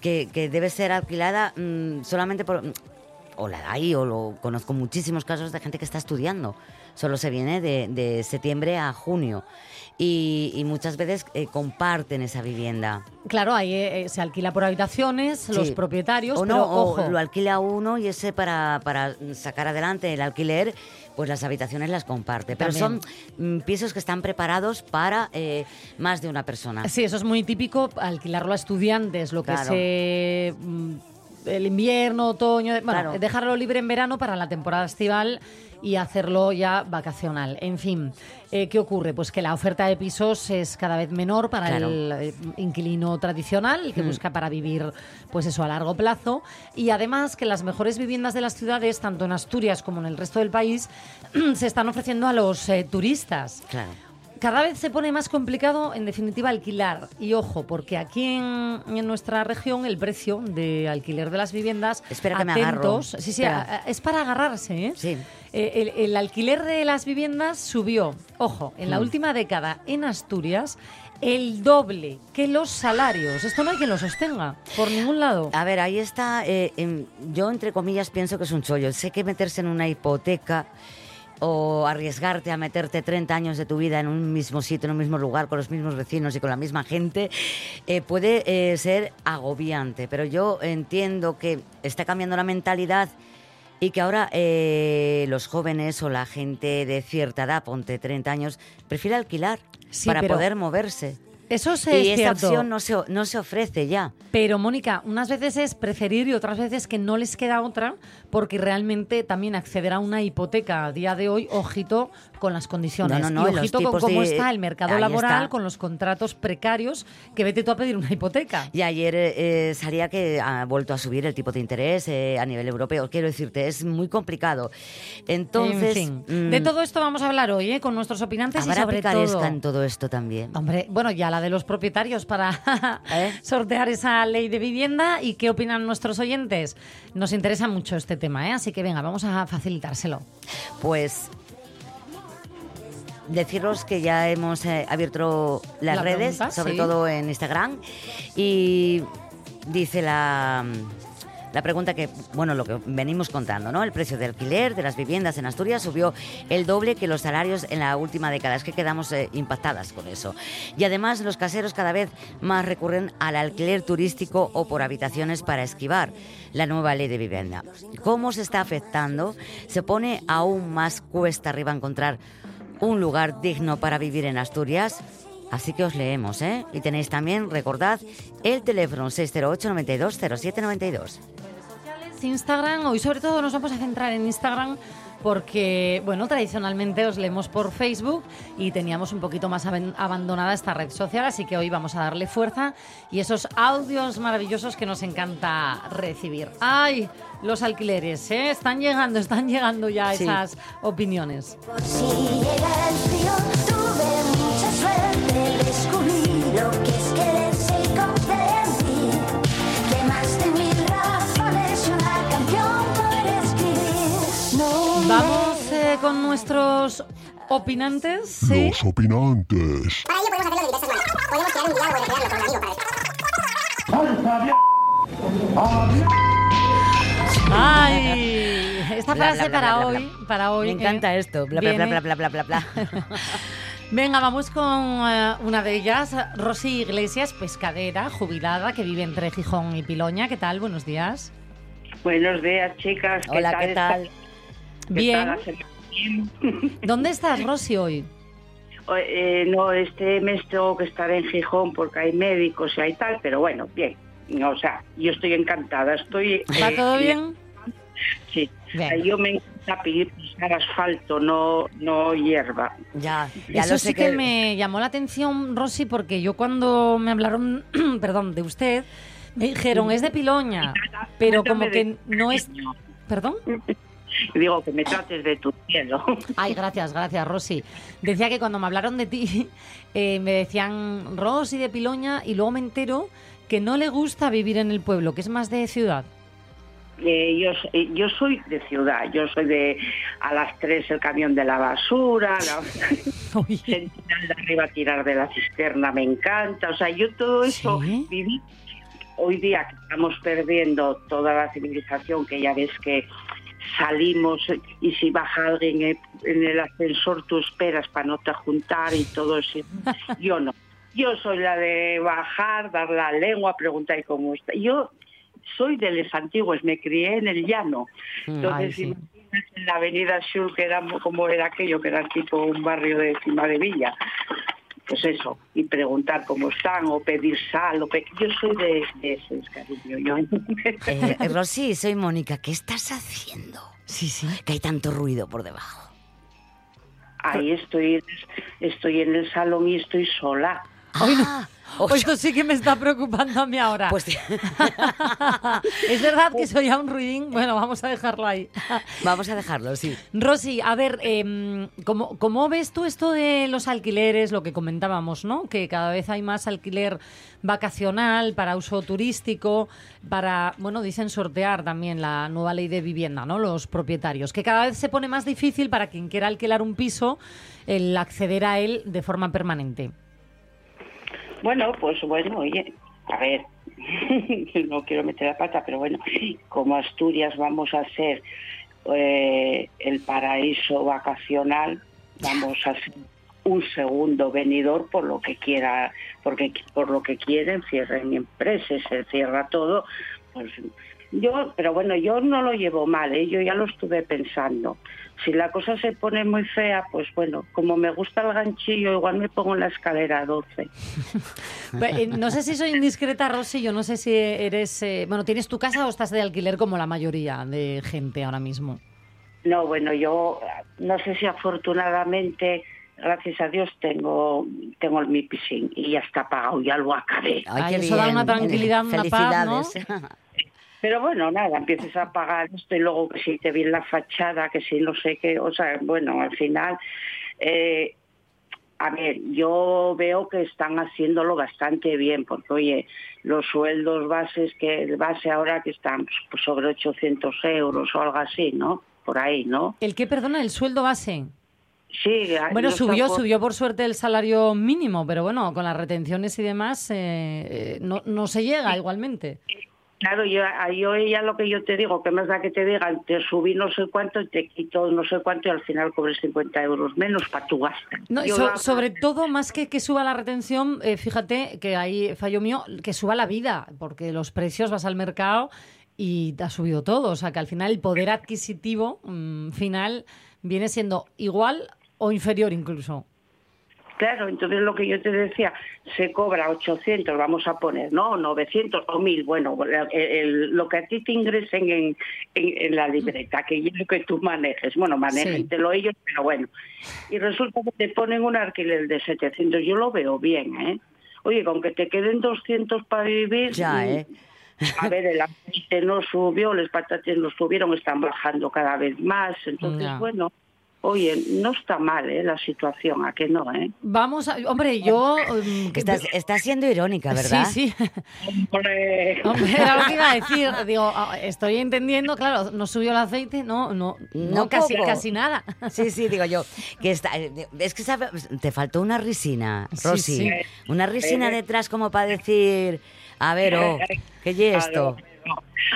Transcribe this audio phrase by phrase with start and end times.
[0.00, 2.62] que, que debe ser alquilada mm, solamente por...
[3.34, 6.54] O la hay, o lo conozco muchísimos casos de gente que está estudiando.
[6.94, 9.44] Solo se viene de, de septiembre a junio.
[9.98, 13.04] Y, y muchas veces eh, comparten esa vivienda.
[13.28, 17.08] Claro, ahí eh, se alquila por habitaciones, los propietarios, o pero no, o ojo.
[17.08, 20.74] lo alquila uno y ese para, para sacar adelante el alquiler,
[21.14, 22.56] pues las habitaciones las comparte.
[22.56, 23.00] Pero También.
[23.38, 25.66] son mm, pisos que están preparados para eh,
[25.98, 26.88] más de una persona.
[26.88, 29.72] Sí, eso es muy típico, alquilarlo a estudiantes, lo que Claro.
[29.74, 30.94] es mm,
[31.46, 33.18] el invierno, otoño, bueno, Claro.
[33.18, 35.40] dejarlo libre en verano para la temporada estival
[35.82, 37.58] y hacerlo ya vacacional.
[37.60, 38.12] En fin,
[38.52, 39.12] eh, ¿qué ocurre?
[39.14, 41.88] Pues que la oferta de pisos es cada vez menor para Claro.
[41.88, 41.90] Mm.
[41.92, 44.92] el eh, inquilino tradicional, que busca para vivir,
[45.32, 46.42] pues eso, a largo plazo.
[46.76, 50.16] Y además que las mejores viviendas de las ciudades, tanto en Asturias como en el
[50.16, 50.88] resto del país,
[51.54, 53.62] se están ofreciendo a los eh, turistas.
[53.68, 53.90] Claro.
[54.42, 57.08] Cada vez se pone más complicado, en definitiva, alquilar.
[57.20, 62.02] Y ojo, porque aquí en, en nuestra región el precio de alquiler de las viviendas.
[62.10, 62.78] Espera que me agarro.
[62.96, 63.62] atentos, Sí, sí, Espera.
[63.62, 64.86] a- a- es para agarrarse.
[64.86, 64.92] ¿eh?
[64.96, 65.16] Sí.
[65.52, 69.02] Eh, el, el alquiler de las viviendas subió, ojo, en la Mm.
[69.02, 70.76] última década en Asturias
[71.20, 73.44] el doble que los salarios.
[73.44, 75.50] Esto no hay quien lo sostenga por ningún lado.
[75.52, 76.42] A ver, ahí está.
[76.44, 76.72] eh,
[77.32, 78.92] yo, entre comillas, pienso que es un chollo.
[78.92, 80.66] Sé que meterse en una hipoteca
[81.44, 84.98] o arriesgarte a meterte 30 años de tu vida en un mismo sitio, en un
[84.98, 87.30] mismo lugar, con los mismos vecinos y con la misma gente,
[87.88, 90.06] eh, puede eh, ser agobiante.
[90.06, 93.08] Pero yo entiendo que está cambiando la mentalidad
[93.80, 98.60] y que ahora eh, los jóvenes o la gente de cierta edad, ponte 30 años,
[98.86, 99.58] prefiere alquilar
[99.90, 101.16] Sí, para poder moverse.
[101.52, 102.46] Eso sí y es esta cierto.
[102.46, 104.12] opción no se, no se ofrece ya.
[104.30, 107.96] Pero, Mónica, unas veces es preferir y otras veces que no les queda otra,
[108.30, 112.10] porque realmente también acceder a una hipoteca a día de hoy, ojito
[112.42, 113.20] con las condiciones.
[113.20, 115.48] No, no, no, y ojito con cómo de- está el mercado ahí laboral, está.
[115.48, 117.06] con los contratos precarios,
[117.36, 118.68] que vete tú a pedir una hipoteca.
[118.72, 122.44] Y ayer eh, salía que ha vuelto a subir el tipo de interés eh, a
[122.44, 123.08] nivel europeo.
[123.08, 124.72] Quiero decirte, es muy complicado.
[125.28, 127.80] Entonces, en fin, mm, de todo esto vamos a hablar hoy, ¿eh?
[127.80, 129.46] con nuestros opinantes y ¿habrá sobre picaresca todo...
[129.46, 130.50] en todo esto también?
[130.56, 132.60] Hombre, bueno, ya la de los propietarios para
[133.42, 136.76] sortear esa ley de vivienda y qué opinan nuestros oyentes.
[137.14, 138.52] Nos interesa mucho este tema, ¿eh?
[138.52, 140.22] así que venga, vamos a facilitárselo.
[140.80, 141.30] Pues
[143.32, 146.78] deciros que ya hemos eh, abierto las La redes, pregunta, sobre sí.
[146.78, 147.78] todo en Instagram,
[148.36, 149.02] y
[149.66, 150.64] dice la,
[151.52, 153.82] La pregunta que, bueno, lo que venimos contando, ¿no?
[153.82, 156.14] El precio de alquiler de las viviendas en Asturias subió
[156.48, 158.54] el doble que los salarios en la última década.
[158.54, 160.34] Es que quedamos eh, impactadas con eso.
[160.78, 162.08] Y además los caseros cada vez
[162.40, 166.14] más recurren al alquiler turístico o por habitaciones para esquivar
[166.54, 167.62] la nueva ley de vivienda.
[168.02, 169.36] ¿Cómo se está afectando?
[169.68, 172.18] Se pone aún más cuesta arriba encontrar
[172.82, 174.98] un lugar digno para vivir en Asturias.
[175.52, 176.66] Así que os leemos, ¿eh?
[176.72, 178.00] Y tenéis también, recordad,
[178.42, 181.20] el teléfono 608 92 07 92.
[182.22, 184.76] Instagram, hoy sobre todo nos vamos a centrar en Instagram
[185.22, 188.22] porque, bueno, tradicionalmente os leemos por Facebook
[188.58, 192.26] y teníamos un poquito más abandonada esta red social, así que hoy vamos a darle
[192.26, 192.74] fuerza
[193.10, 196.50] y esos audios maravillosos que nos encanta recibir.
[196.60, 197.08] ¡Ay!
[197.42, 198.50] Los alquileres, ¿eh?
[198.50, 200.24] Están llegando, están llegando ya Sí.
[200.24, 201.58] esas opiniones.
[201.66, 203.32] Por si llega el frío,
[203.66, 205.64] tuve mucha suerte.
[205.64, 208.81] Descubrí lo que es quererse y comprendí
[215.92, 217.04] eh, con nuestros
[217.48, 218.68] opinantes, ¿sí?
[218.68, 220.04] Los opinantes.
[220.06, 221.16] Para ello podemos hacerlo de diversas maneras.
[221.28, 222.60] Podemos crear un diálogo y recrearlo
[223.86, 224.56] con un amigo
[225.54, 225.88] para
[227.54, 228.84] ¡Ay!
[228.96, 230.66] Esta Bla, frase bla, bla, para bla, bla, hoy, para hoy.
[230.68, 231.46] Me encanta eh, esto.
[231.46, 232.66] Bla, bla, bla, bla, bla, bla, bla, bla.
[233.90, 239.76] Venga, vamos con eh, una de ellas, Rosy Iglesias, pescadera, jubilada, que vive entre Gijón
[239.76, 240.28] y Piloña.
[240.28, 240.60] ¿Qué tal?
[240.60, 241.32] Buenos días.
[242.02, 243.26] Buenos días, chicas.
[243.28, 244.08] Hola, ¿qué tal?
[244.88, 245.26] ¿Qué Bien.
[245.26, 245.71] tal?
[246.82, 248.04] ¿Dónde estás, Rosy, hoy?
[248.96, 253.18] Eh, no, este mes tengo que estar en Gijón porque hay médicos y hay tal,
[253.22, 253.96] pero bueno, bien.
[254.44, 255.94] O sea, yo estoy encantada.
[255.94, 256.42] Estoy.
[256.60, 257.36] ¿Va eh, todo bien?
[258.32, 258.50] Sí.
[258.74, 259.02] Bien.
[259.02, 262.74] Yo me encanta pedir pisar asfalto, no, no hierba.
[262.94, 264.12] Ya, ya Eso lo sé sí que...
[264.12, 267.64] me llamó la atención, Rosy, porque yo cuando me hablaron,
[268.00, 268.84] perdón, de usted,
[269.34, 270.72] me dijeron, es de Piloña,
[271.18, 272.50] pero como que no es...
[273.08, 273.34] ¿Perdón?
[274.34, 276.04] Digo que me trates de tu cielo.
[276.36, 277.64] Ay, gracias, gracias, Rosy.
[278.00, 279.48] Decía que cuando me hablaron de ti,
[279.94, 283.08] eh, me decían Rosy de Piloña y luego me entero
[283.48, 286.04] que no le gusta vivir en el pueblo, que es más de ciudad.
[287.04, 289.78] Eh, yo, eh, yo soy de ciudad, yo soy de
[290.20, 293.90] a las tres el camión de la basura, la, de
[294.36, 298.06] arriba tirar de la cisterna me encanta, o sea, yo todo eso ¿Sí?
[298.08, 298.40] viví.
[299.16, 303.06] Hoy día que estamos perdiendo toda la civilización, que ya ves que
[303.76, 304.46] salimos
[304.80, 309.38] y si baja alguien en el ascensor tú esperas para no te juntar y todo
[309.38, 309.60] eso.
[310.20, 310.54] Yo no.
[310.94, 314.52] Yo soy la de bajar, dar la lengua, preguntar ¿y cómo está.
[314.54, 314.90] Yo
[315.56, 317.86] soy de los antiguos, me crié en el llano.
[318.26, 318.94] Entonces, Ay, sí.
[319.32, 323.16] en la avenida Sur, que era como era aquello, que era tipo un barrio de
[323.24, 323.94] cima de Villa.
[324.92, 329.14] Pues eso, y preguntar cómo están, o pedir sal, o pe- yo soy de, de
[329.14, 329.96] ese cariño.
[329.98, 330.16] Yo.
[330.86, 332.36] Eh, eh, Rosy, soy Mónica.
[332.36, 333.58] ¿Qué estás haciendo?
[333.86, 334.26] Sí, sí.
[334.44, 335.90] Que hay tanto ruido por debajo.
[337.20, 338.04] Ahí estoy,
[338.60, 340.62] estoy en el salón y estoy sola.
[340.92, 341.48] Ah,
[341.92, 343.90] Pues esto sí que me está preocupando a mí ahora.
[343.90, 344.06] pues
[345.88, 347.30] es verdad que soy a un ruidín.
[347.30, 348.48] Bueno, vamos a dejarlo ahí.
[349.04, 349.96] vamos a dejarlo, sí.
[350.12, 355.24] Rosy, a ver, em, ¿cómo, cómo ves tú esto de los alquileres, lo que comentábamos,
[355.24, 355.48] ¿no?
[355.48, 356.98] Que cada vez hay más alquiler
[357.42, 359.68] vacacional para uso turístico,
[360.08, 363.38] para, bueno, dicen sortear también la nueva ley de vivienda, ¿no?
[363.38, 367.18] Los propietarios, que cada vez se pone más difícil para quien quiera alquilar un piso
[367.66, 369.90] el acceder a él de forma permanente.
[371.42, 372.72] Bueno, pues bueno, oye,
[373.06, 373.42] a ver,
[374.68, 375.98] no quiero meter la pata, pero bueno,
[376.48, 378.22] como Asturias vamos a ser
[378.94, 381.82] eh, el paraíso vacacional,
[382.20, 382.94] vamos a ser
[383.44, 389.04] un segundo venidor por lo que quiera, porque por lo que quieren cierren empresas, se
[389.04, 389.84] cierra todo,
[390.32, 390.52] pues
[391.10, 393.26] yo, pero bueno, yo no lo llevo mal, ¿eh?
[393.26, 394.76] yo ya lo estuve pensando.
[395.24, 399.18] Si la cosa se pone muy fea, pues bueno, como me gusta el ganchillo, igual
[399.18, 400.68] me pongo en la escalera 12.
[401.78, 404.82] Pues, eh, No sé si soy indiscreta, Rosy, yo no sé si eres...
[404.82, 408.40] eh, bueno, ¿tienes tu casa o estás de alquiler como la mayoría de gente ahora
[408.40, 408.78] mismo?
[409.44, 410.40] No, bueno, yo
[410.78, 412.62] no sé si afortunadamente,
[412.98, 414.46] gracias a Dios, tengo
[414.78, 417.42] tengo mi piscín y ya está pagado, ya lo acabé.
[417.46, 419.62] Ay, eso da una tranquilidad, una paz, ¿no?
[420.82, 424.48] Pero bueno, nada, empiezas a pagar esto y luego que si te viene la fachada,
[424.50, 426.76] que si no sé qué, o sea, bueno, al final,
[427.38, 427.94] eh,
[428.78, 432.86] a ver, yo veo que están haciéndolo bastante bien, porque oye,
[433.22, 438.16] los sueldos bases, que el base ahora que están pues, sobre 800 euros o algo
[438.18, 438.82] así, ¿no?
[439.04, 439.76] Por ahí, ¿no?
[439.80, 441.26] ¿El que perdona el sueldo base?
[442.02, 445.76] Sí, Bueno, no subió, por- subió por suerte el salario mínimo, pero bueno, con las
[445.76, 449.38] retenciones y demás eh, eh, no, no se llega igualmente.
[450.02, 450.42] Claro, yo,
[450.76, 453.54] yo ella lo que yo te digo, que más da que te digan, te subí
[453.54, 456.96] no sé cuánto y te quito no sé cuánto y al final cobres 50 euros
[456.96, 457.86] menos para tu gasto.
[458.08, 462.14] No, so- la- sobre todo, más que que suba la retención, eh, fíjate que ahí
[462.16, 465.50] fallo mío, que suba la vida, porque los precios vas al mercado
[465.96, 467.10] y te ha subido todo.
[467.10, 470.04] O sea, que al final el poder adquisitivo mm, final
[470.42, 471.68] viene siendo igual
[471.98, 473.06] o inferior incluso.
[474.02, 475.52] Claro, entonces lo que yo te decía,
[475.96, 478.16] se cobra 800, vamos a poner, ¿no?
[478.16, 481.96] 900 o 1000, bueno, el- el- lo que a ti te ingresen en,
[482.34, 486.48] en- en la libreta, que es lo que tú manejes, bueno, manéjatelo ellos, pero bueno.
[487.10, 490.80] Y resulta que te ponen un alquiler de 700, yo lo veo bien, ¿eh?
[491.22, 493.52] Oye, con que te queden 200 para vivir...
[493.52, 494.06] Ya, mm, ¿eh?
[494.80, 499.36] A ver, el aceite no subió, los patates no subieron, están bajando cada vez más.
[499.46, 500.32] Entonces, bueno,
[500.82, 502.22] oye, no está mal ¿eh?
[502.22, 503.50] la situación, ¿a que no?
[503.54, 503.70] Eh?
[503.82, 504.36] Vamos a...
[504.46, 505.16] Hombre, yo...
[505.72, 507.46] que- Estás, estás siendo irónica, ¿verdad?
[507.50, 507.84] Sí, sí.
[508.50, 510.50] Hombre, Hombre, era lo que iba a decir.
[510.66, 514.86] Digo, ah, estoy entendiendo, claro, no subió el aceite, no, no, no, No casi, poco.
[514.86, 515.44] casi nada.
[515.70, 516.44] Sí, sí, digo yo.
[516.80, 517.10] Que está,
[517.58, 518.08] es que sabe-
[518.40, 520.16] te faltó una risina, Sí, Rosy.
[520.18, 520.30] sí.
[520.68, 522.80] Una risina detrás como para decir,
[523.18, 523.78] a ver, oh,
[524.24, 524.96] ¿qué es esto?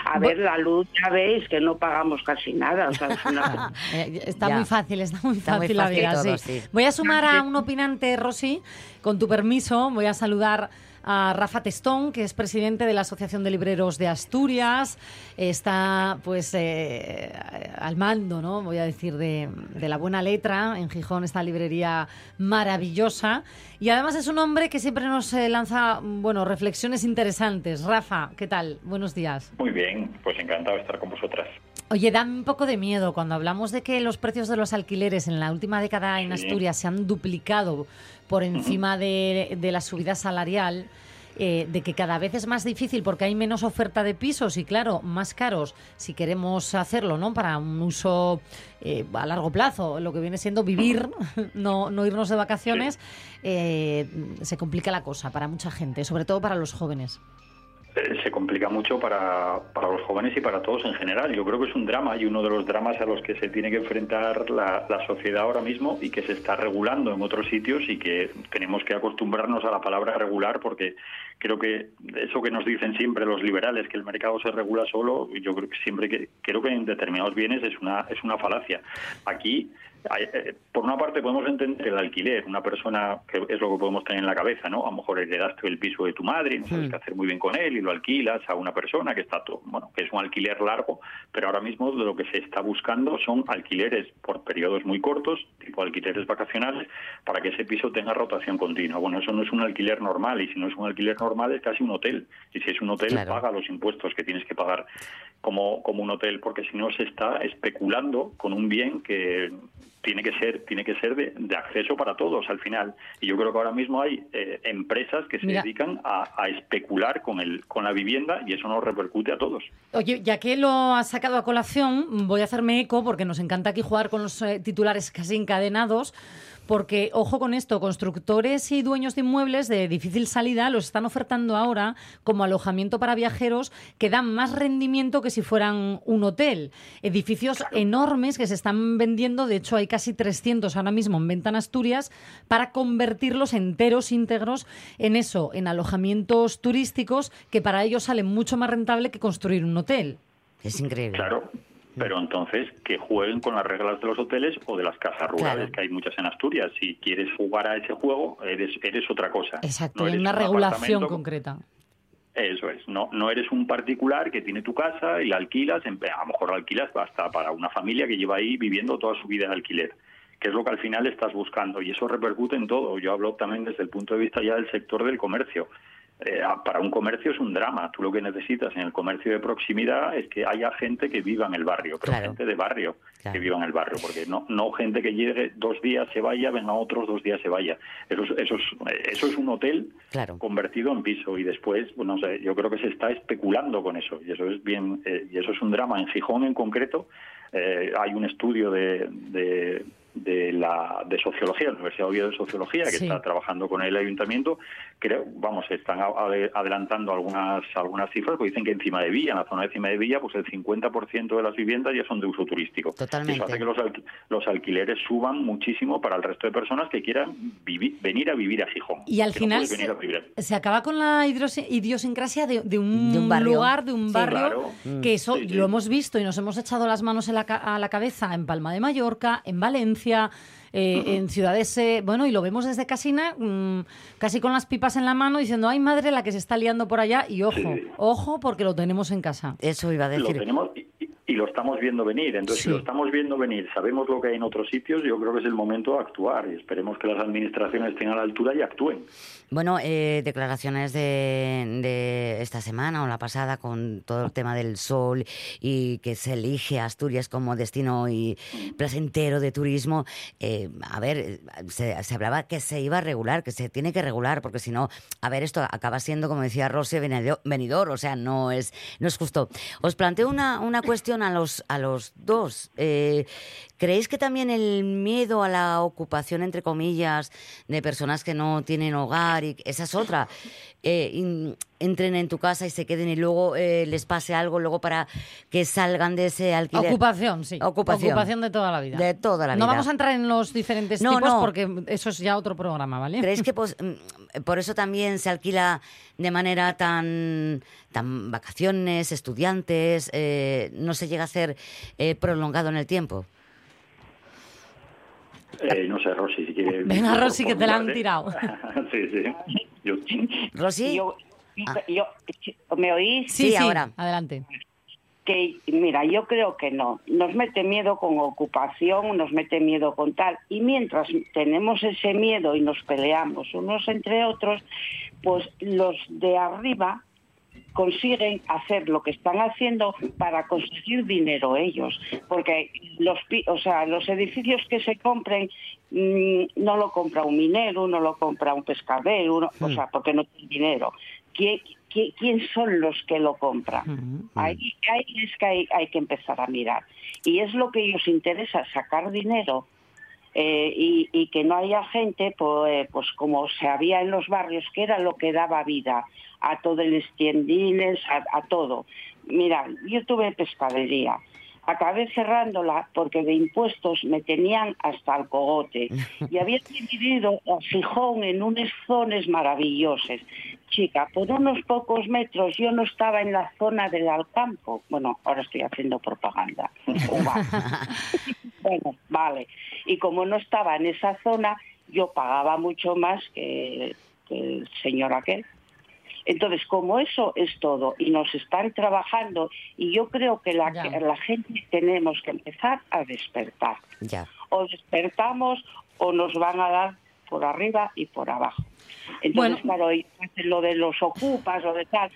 [0.05, 2.89] A ver, la luz ya veis que no pagamos casi nada.
[2.89, 4.57] O sea, es una- Eh, Está Ya.
[4.57, 6.61] muy fácil, está muy Está muy fácil la vida, todo, sí.
[6.61, 6.69] sí.
[6.73, 8.63] Voy a sumar a un opinante, Rosy,
[9.03, 9.91] con tu permiso.
[9.91, 10.71] Voy a saludar
[11.07, 14.99] a Rafa Testón, que es presidente de la Asociación de Libreros de Asturias.
[15.37, 17.33] Está, pues, eh,
[17.79, 18.63] al mando, ¿no?
[18.63, 20.79] Voy a decir, de, de la buena letra.
[20.79, 22.09] En Gijón, esta librería
[22.39, 23.45] maravillosa.
[23.79, 27.85] Y además es un hombre que siempre nos eh, lanza, bueno, reflexiones interesantes.
[27.85, 28.79] Rafa, ¿qué tal?
[28.83, 29.53] Buenos días.
[29.59, 31.47] Muy bien, pues encantado de estar con vosotras.
[31.89, 35.29] Oye, da un poco de miedo cuando hablamos de que los precios de los alquileres
[35.29, 36.45] en la última década en Sí.
[36.47, 37.87] Asturias se han duplicado
[38.29, 40.89] por encima de, de la subida salarial.
[41.39, 44.65] eh, de que cada vez es más difícil porque hay menos oferta de pisos y
[44.65, 47.35] claro, más caros si queremos hacerlo, ¿no?
[47.35, 48.41] Para un uso
[48.81, 51.11] eh, a largo plazo, lo que viene siendo vivir,
[51.55, 52.99] no, no irnos de vacaciones,
[53.43, 54.09] eh,
[54.41, 57.21] se complica la cosa para mucha gente, sobre todo para los jóvenes.
[57.97, 61.35] Eh, Se complica mucho para, para los jóvenes y para todos en general.
[61.35, 63.49] Yo creo que es un drama y uno de los dramas a los que se
[63.49, 67.49] tiene que enfrentar la, la sociedad ahora mismo y que se está regulando en otros
[67.49, 70.95] sitios y que tenemos que acostumbrarnos a la palabra regular porque
[71.39, 75.29] creo que eso que nos dicen siempre los liberales, que el mercado se regula solo,
[75.35, 78.81] yo creo que siempre que creo que en determinados bienes es una es una falacia.
[79.25, 79.71] Aquí
[80.73, 84.21] por una parte podemos entender el alquiler, una persona que es lo que podemos tener
[84.21, 84.87] en la cabeza, ¿no?
[84.87, 86.91] A lo mejor heredaste el piso de tu madre y no sabes Hmm.
[86.91, 89.61] qué hacer muy bien con él y lo alquilas a una persona que está todo,
[89.65, 91.01] bueno, que es un alquiler largo,
[91.33, 95.83] pero ahora mismo lo que se está buscando son alquileres por periodos muy cortos, tipo
[95.83, 96.89] alquileres vacacionales,
[97.25, 98.99] para que ese piso tenga rotación continua.
[98.99, 101.63] Bueno, eso no es un alquiler normal y si no es un alquiler normal es
[101.63, 102.27] casi un hotel.
[102.53, 103.31] Y si es un hotel, Claro.
[103.33, 104.87] paga los impuestos que tienes que pagar
[105.41, 109.51] como, como un hotel, porque si no se está especulando con un bien que
[110.07, 113.37] tiene que ser tiene que ser de, de acceso para todos al final y yo
[113.37, 115.63] creo que ahora mismo hay eh, empresas que se Mira.
[115.63, 119.63] dedican a, a especular con el con la vivienda y eso nos repercute a todos
[119.93, 123.71] Oye, ya que lo has sacado a colación, voy a hacerme eco porque nos encanta
[123.71, 126.15] aquí jugar con los eh, titulares casi encadenados.
[126.67, 131.57] Porque, ojo con esto, constructores y dueños de inmuebles de difícil salida los están ofertando
[131.57, 136.73] ahora como alojamiento para viajeros que dan más rendimiento que si fueran un hotel.
[137.03, 141.51] Edificios enormes que se están vendiendo, de hecho hay casi 300 ahora mismo en venta
[141.51, 142.11] en Asturias,
[142.49, 144.67] para convertirlos enteros, íntegros
[144.99, 149.77] en eso, en alojamientos turísticos que para ellos sale mucho más rentable que construir un
[149.77, 150.19] hotel.
[150.63, 151.19] Es increíble.
[151.19, 151.51] claro
[151.99, 155.57] pero entonces que jueguen con las reglas de los hoteles o de las casas rurales
[155.57, 155.73] Claro.
[155.73, 159.59] que hay muchas en Asturias si quieres jugar a ese juego eres eres otra cosa
[159.63, 161.59] Exacto, No eres una un regulación concreta.
[162.35, 165.99] Eso es, no, no eres un particular que tiene tu casa y la alquilas, en-
[166.05, 169.27] a lo mejor la alquilas hasta para una familia que lleva ahí viviendo toda su
[169.27, 169.95] vida de alquiler,
[170.39, 172.99] que es lo que al final estás buscando y eso repercute en todo.
[172.99, 175.69] Yo hablo también desde el punto de vista ya del sector del comercio.
[176.19, 177.91] Eh, a- para un comercio es un drama.
[177.93, 181.47] Tú lo que necesitas en el comercio de proximidad es que haya gente que viva
[181.47, 182.27] en el barrio, pero Claro.
[182.29, 183.35] gente de barrio Claro.
[183.35, 186.51] que viva en el barrio, porque no, no gente que llegue dos días se vaya,
[186.51, 187.77] venga otros dos días se vaya.
[188.09, 188.63] Eso es, eso es,
[189.13, 190.39] eso es un hotel Claro.
[190.39, 193.97] convertido en piso y después, pues no sé, yo creo que se está especulando con
[193.99, 196.01] eso y eso es bien eh, y eso es un drama.
[196.01, 197.09] En Gijón en concreto
[197.53, 199.85] eh, hay un estudio de, de,
[200.17, 203.05] de la de sociología, la Universidad de Oviedo de Sociología, que Sí.
[203.05, 204.59] está trabajando con el ayuntamiento,
[204.99, 206.07] creo, vamos, están a-
[206.55, 209.89] adelantando algunas algunas cifras, porque dicen que encima de Villa, en la zona de encima
[209.89, 212.93] de Villa, pues el 50% de las viviendas ya son de uso turístico.
[212.93, 213.35] Totalmente.
[213.35, 217.03] Eso hace que los, alqui- los alquileres suban muchísimo para el resto de personas que
[217.03, 219.01] quieran vivi- venir a vivir a Gijón.
[219.07, 222.63] Y al no final se, a vivir a- se acaba con la idiosi- idiosincrasia de,
[222.63, 223.55] de un, De un barrio.
[223.55, 224.15] lugar, de un Sí.
[224.15, 225.01] barrio, Claro.
[225.03, 225.55] que eso Sí, sí.
[225.55, 228.35] lo hemos visto y nos hemos echado las manos en la ca- a la cabeza
[228.35, 230.06] en Palma de Mallorca, en Valencia,
[230.73, 233.81] eh, en ciudades, eh, bueno, y lo vemos desde Casina, mm,
[234.19, 236.87] casi con las pipas en la mano, diciendo, ay madre, la que se está liando
[236.87, 237.87] por allá, y ojo, Sí.
[237.97, 239.57] ojo, porque lo tenemos en casa.
[239.61, 240.39] Eso iba a lo decir.
[240.39, 242.37] tenemos y, y- y lo estamos viendo venir.
[242.37, 242.65] Entonces, Sí.
[242.65, 245.41] si lo estamos viendo venir, sabemos lo que hay en otros sitios, yo creo que
[245.41, 248.63] es el momento de actuar y esperemos que las administraciones estén a la altura y
[248.63, 249.05] actúen.
[249.51, 255.25] Bueno, eh, declaraciones de, esta semana o la pasada con todo el tema del sol
[255.61, 258.37] y que se elige Asturias como destino y
[258.77, 260.05] placentero de turismo.
[260.41, 264.03] Eh, a ver, se, se hablaba que se iba a regular, que se tiene que
[264.03, 264.89] regular, porque si no,
[265.21, 269.17] a ver, esto acaba siendo, como decía venido- venidor, o sea, no es, no es
[269.17, 269.49] justo.
[269.81, 272.71] Os planteo una, una cuestión a los, a los dos.
[272.77, 273.27] Eh,
[273.79, 277.31] ¿Creéis que también el miedo a la ocupación, entre comillas,
[277.69, 280.29] de personas que no tienen hogar, y esa es otra,
[280.83, 284.59] eh, in- entren en tu casa y se queden y luego eh, les pase algo,
[284.59, 285.07] luego para
[285.51, 286.87] que salgan de ese alquiler?
[286.87, 287.59] Ocupación, sí.
[287.63, 288.41] Ocupación.
[288.41, 288.97] de toda la vida.
[288.97, 289.73] De toda la No vida.
[289.75, 291.41] vamos a entrar en los diferentes No, tipos no.
[291.41, 293.21] porque eso es ya otro programa, ¿vale?
[293.21, 293.77] ¿Creéis que pues,
[294.45, 295.81] por eso también se alquila
[296.19, 301.57] de manera tan, tan vacaciones, estudiantes, eh, no se llega a ser
[301.99, 303.27] eh, prolongado en el tiempo?
[305.63, 306.83] Eh, no sé, Rosy, si quiere...
[306.85, 308.31] Venga, Rosy, que te la han tirado.
[308.91, 309.23] sí, sí.
[309.85, 309.97] Yo-
[310.55, 311.17] Rosy, Yo,
[311.67, 311.75] Ah.
[311.89, 312.05] yo-
[312.77, 313.33] ¿Me oís?
[313.33, 313.89] Sí, Sí, sí, ahora.
[313.97, 314.43] adelante.
[315.25, 317.01] que mira, yo creo que no.
[317.07, 320.39] Nos mete miedo con ocupación, nos mete miedo con tal.
[320.51, 324.63] Y mientras tenemos ese miedo y nos peleamos unos entre otros,
[325.23, 327.03] pues los de arriba
[327.77, 334.09] consiguen hacer lo que están haciendo para conseguir dinero ellos, porque los, o sea, los
[334.09, 335.49] edificios que se compren
[335.91, 340.13] mm, no lo compra un minero, no lo compra un pescadero, uno- o sea, porque
[340.15, 340.93] no tiene dinero.
[341.35, 341.61] ¿Quién,
[342.19, 343.85] quién, son los que lo compran?
[343.89, 344.29] Ujú.
[344.35, 346.83] Ahí, ahí es que hay, hay que empezar a mirar.
[347.25, 349.67] Y es lo que ellos interesa, sacar dinero
[350.39, 354.67] eh, y, y que no haya gente, pues, pues como se había en los barrios,
[354.75, 356.05] que era lo que daba vida
[356.43, 358.85] a todos los tiendines, a, a todo.
[359.25, 361.17] Mira, yo tuve pescadería.
[361.67, 365.89] Acabé cerrándola porque de impuestos me tenían hasta el cogote.
[366.31, 370.21] Y había dividido a Gijón en unas zonas maravillosas.
[370.71, 374.83] Chica, por unos pocos metros yo no estaba en la zona del Alcampo.
[374.89, 376.71] Bueno, ahora estoy haciendo propaganda.
[378.63, 379.47] Bueno, vale.
[379.85, 383.95] Y como no estaba en esa zona, yo pagaba mucho más que,
[384.29, 385.47] que el señor aquel.
[386.27, 391.01] Entonces, como eso es todo y nos están trabajando, y yo creo que la, que
[391.01, 393.77] la gente tenemos que empezar a despertar.
[394.01, 394.27] ya.
[394.51, 395.65] O despertamos
[395.99, 396.95] o nos van a dar
[397.31, 398.63] por arriba y por abajo.
[399.23, 399.59] Entonces, Bueno.
[399.63, 402.11] claro, y lo de los ocupas o de tal,